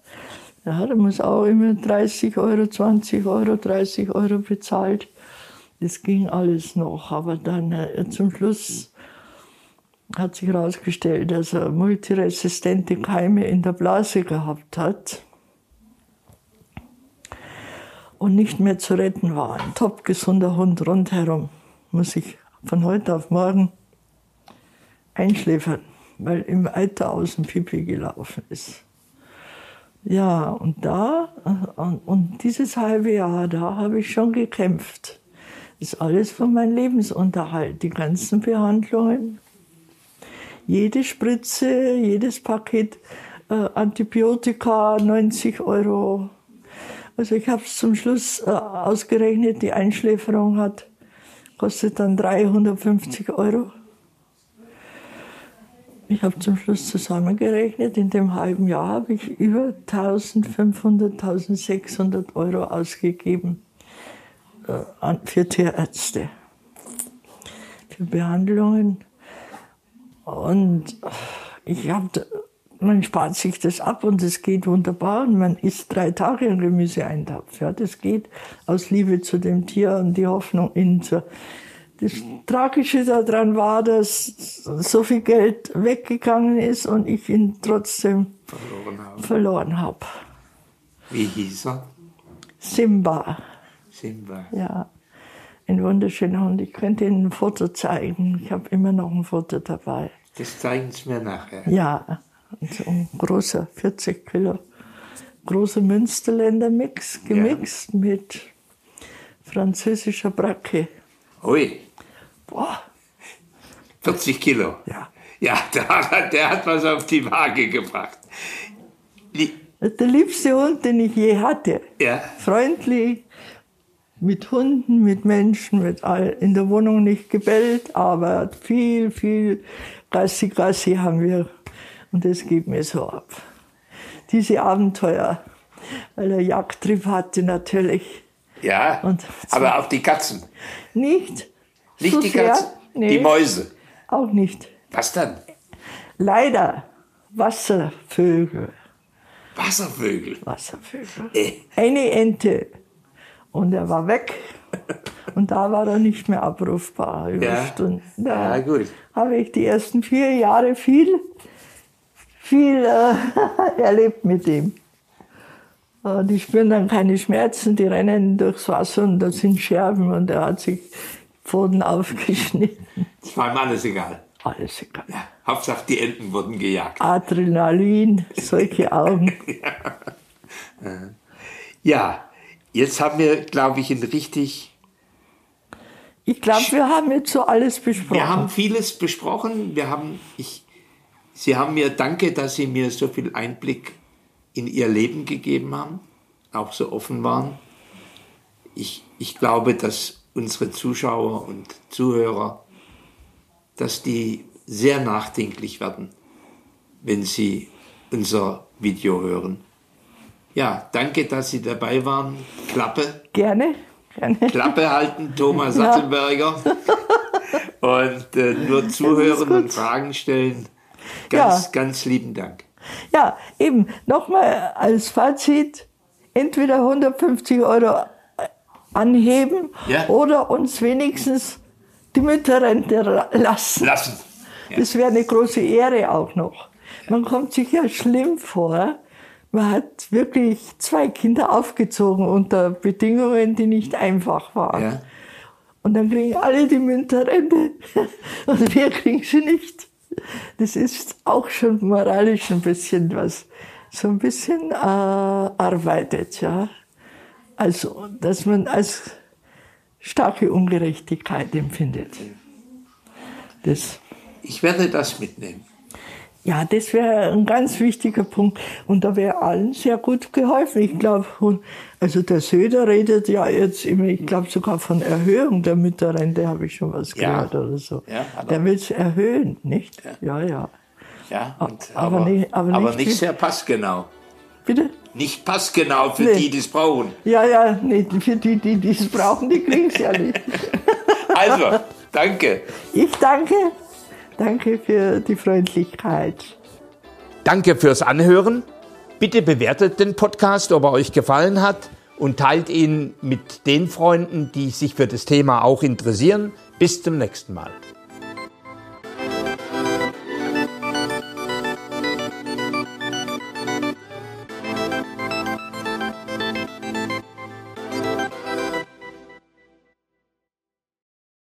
[0.65, 5.09] Ja, da muss auch immer 30 Euro, 20 Euro, 30 Euro bezahlt
[5.83, 8.93] das ging alles noch, aber dann äh, zum Schluss
[10.17, 15.25] hat sich herausgestellt, dass er multiresistente Keime in der Blase gehabt hat
[18.23, 19.55] und nicht mehr zu retten war.
[19.55, 21.49] Ein topgesunder Hund rundherum.
[21.91, 23.73] Muss ich von heute auf morgen
[25.15, 25.81] einschläfern,
[26.19, 28.85] weil im Alter aus dem Pipi gelaufen ist.
[30.05, 31.31] Ja, und da,
[32.07, 35.19] und, dieses halbe Jahr, da habe ich schon gekämpft
[35.81, 39.41] ist alles von meinem Lebensunterhalt, die ganzen Behandlungen.
[40.69, 43.01] Jede Spritze, jedes Paket
[43.51, 46.31] äh, Antibiotika, 90 Euro.
[47.17, 50.89] Also ich habe es zum Schluss äh, ausgerechnet, die Einschläferung hat,
[51.59, 53.73] kostet dann 350 Euro.
[56.09, 62.65] Ich habe zum Schluss zusammengerechnet, in dem halben Jahr habe ich über 1500, 1600 Euro
[62.65, 63.63] ausgegeben.
[64.67, 66.29] Äh, für Tierärzte,
[67.89, 68.99] für Behandlungen.
[70.25, 70.97] Und
[71.65, 72.27] ich habe,
[72.83, 76.61] man spart sich das ab und es geht wunderbar und man isst drei Tage einen
[76.61, 77.61] Gemüseeintopf.
[77.61, 78.29] Ja, das geht
[78.67, 81.25] aus Liebe zu dem Tier und die Hoffnung in zur.
[81.99, 82.15] Das
[82.47, 89.23] Tragische daran war, dass so viel Geld weggegangen ist und ich ihn trotzdem verloren habe.
[89.23, 90.07] Verloren hab.
[91.11, 91.87] Wie hieß er?
[92.59, 93.39] Simba.
[93.89, 94.47] Simba.
[94.51, 94.91] Ja,
[95.69, 96.61] ein wunderschöner Hund.
[96.61, 98.41] Ich könnte Ihnen ein Foto zeigen.
[98.43, 100.11] Ich habe immer noch ein Foto dabei.
[100.37, 101.69] Das zeigen Sie mir nachher.
[101.69, 102.21] Ja,
[102.61, 104.59] so ein großer, 40 Kilo,
[105.47, 107.99] großer Münsterländer Mix, gemixt ja.
[107.99, 108.41] mit
[109.43, 110.89] französischer Bracke.
[111.43, 111.81] Ui.
[112.47, 112.83] Boah.
[114.03, 114.77] 40 Kilo.
[114.87, 115.09] Ja.
[115.41, 118.19] Ja, der hat, der hat was auf die Waage gebracht.
[119.81, 121.81] Der liebste Hund, den ich je hatte.
[122.01, 122.19] Ja.
[122.39, 123.25] Freundlich,
[124.21, 129.65] mit Hunden, mit Menschen, mit all, in der Wohnung nicht gebellt, aber viel, viel
[130.11, 131.49] Gassi, Gassi haben wir.
[132.13, 133.27] Und das geht mir so ab.
[134.31, 135.43] Diese Abenteuer,
[136.15, 138.23] weil er Jagdtrieb hatte natürlich.
[138.61, 140.45] Ja, und aber auf die Katzen?
[140.95, 141.49] Nicht.
[141.99, 142.73] Nicht so die Katze?
[142.95, 143.73] Nee, die Mäuse?
[144.09, 144.69] Auch nicht.
[144.91, 145.39] Was dann?
[146.19, 146.85] Leider
[147.31, 148.69] Wasservögel.
[149.57, 150.39] Wasservögel?
[150.45, 151.31] Wasservögel.
[151.35, 151.53] Äh.
[151.77, 152.67] Eine Ente.
[153.51, 154.35] Und er war weg.
[155.35, 157.67] Und da war er nicht mehr abrufbar über ja.
[157.67, 158.03] Stunden.
[158.17, 158.87] Da ja, gut.
[159.15, 161.21] habe ich die ersten vier Jahre viel,
[162.53, 164.75] viel äh, erlebt mit ihm.
[166.05, 170.29] Äh, die spüren dann keine Schmerzen, die rennen durchs Wasser und da sind Scherben und
[170.29, 170.81] er hat sich
[171.45, 172.87] Pfoten aufgeschnitten.
[173.23, 174.23] Das war ihm alles egal.
[174.45, 175.05] Alles egal.
[175.09, 177.01] Ja, Hauptsache die Enten wurden gejagt.
[177.01, 179.33] Adrenalin, solche Augen.
[180.83, 180.91] ja.
[181.83, 182.25] ja,
[182.73, 184.69] jetzt haben wir, glaube ich, ein richtig
[186.25, 188.15] ich glaube, wir haben jetzt so alles besprochen.
[188.15, 189.75] Wir haben vieles besprochen.
[189.75, 190.62] Wir haben, ich,
[191.43, 193.95] Sie haben mir, danke, dass Sie mir so viel Einblick
[194.55, 195.99] in Ihr Leben gegeben haben,
[196.53, 197.59] auch so offen waren.
[198.77, 202.63] Ich, ich glaube, dass unsere Zuschauer und Zuhörer,
[203.75, 206.11] dass die sehr nachdenklich werden,
[207.01, 207.67] wenn sie
[208.13, 209.65] unser Video hören.
[210.55, 212.37] Ja, danke, dass Sie dabei waren.
[212.69, 213.25] Klappe.
[213.33, 213.75] Gerne.
[214.47, 216.55] Klappe halten, Thomas Sattelberger.
[217.81, 220.69] Und äh, nur zuhören und Fragen stellen.
[221.31, 221.71] Ganz, ja.
[221.73, 222.65] ganz lieben Dank.
[223.13, 225.87] Ja, eben, nochmal als Fazit,
[226.35, 228.05] entweder 150 Euro
[228.93, 230.09] anheben ja.
[230.09, 231.61] oder uns wenigstens
[232.15, 233.87] die Mütterrente lassen.
[233.87, 234.19] Lassen.
[234.69, 234.79] Ja.
[234.79, 236.69] Das wäre eine große Ehre auch noch.
[237.09, 238.99] Man kommt sich ja schlimm vor,
[239.51, 244.83] man hat wirklich zwei Kinder aufgezogen unter Bedingungen, die nicht einfach waren.
[244.83, 245.03] Ja.
[245.83, 247.73] Und dann kriegen alle die Münterrente
[248.47, 249.89] und wir kriegen sie nicht.
[250.59, 253.47] Das ist auch schon moralisch ein bisschen was,
[253.91, 256.69] so ein bisschen äh, arbeitet, ja.
[257.57, 259.13] Also, dass man als
[260.01, 262.15] starke Ungerechtigkeit empfindet.
[263.63, 264.01] Das.
[264.43, 265.65] Ich werde das mitnehmen.
[266.45, 268.59] Ja, das wäre ein ganz wichtiger Punkt.
[268.89, 270.83] Und da wäre allen sehr gut geholfen.
[270.83, 271.27] Ich glaube,
[272.01, 276.67] also der Söder redet ja jetzt immer, ich glaube sogar von Erhöhung der Mütterrente, habe
[276.67, 277.61] ich schon was gehört ja.
[277.61, 278.03] oder so.
[278.09, 280.03] Ja, der will es erhöhen, nicht?
[280.21, 280.49] Ja, ja.
[280.49, 280.69] ja.
[281.31, 284.07] ja aber, aber, nicht, aber, aber nicht, nicht sehr passgenau.
[284.67, 284.91] Bitte?
[285.15, 286.35] Nicht passgenau für nee.
[286.35, 287.13] die, die es brauchen.
[287.25, 290.41] Ja, ja, nee, für die, die es brauchen, die kriegen es ja nicht.
[291.35, 291.79] also,
[292.11, 292.63] danke.
[292.93, 293.55] Ich danke.
[294.43, 296.45] Danke für die Freundlichkeit.
[297.45, 298.65] Danke fürs Anhören.
[299.21, 304.51] Bitte bewertet den Podcast, ob er euch gefallen hat und teilt ihn mit den Freunden,
[304.53, 306.51] die sich für das Thema auch interessieren.
[306.81, 307.71] Bis zum nächsten Mal.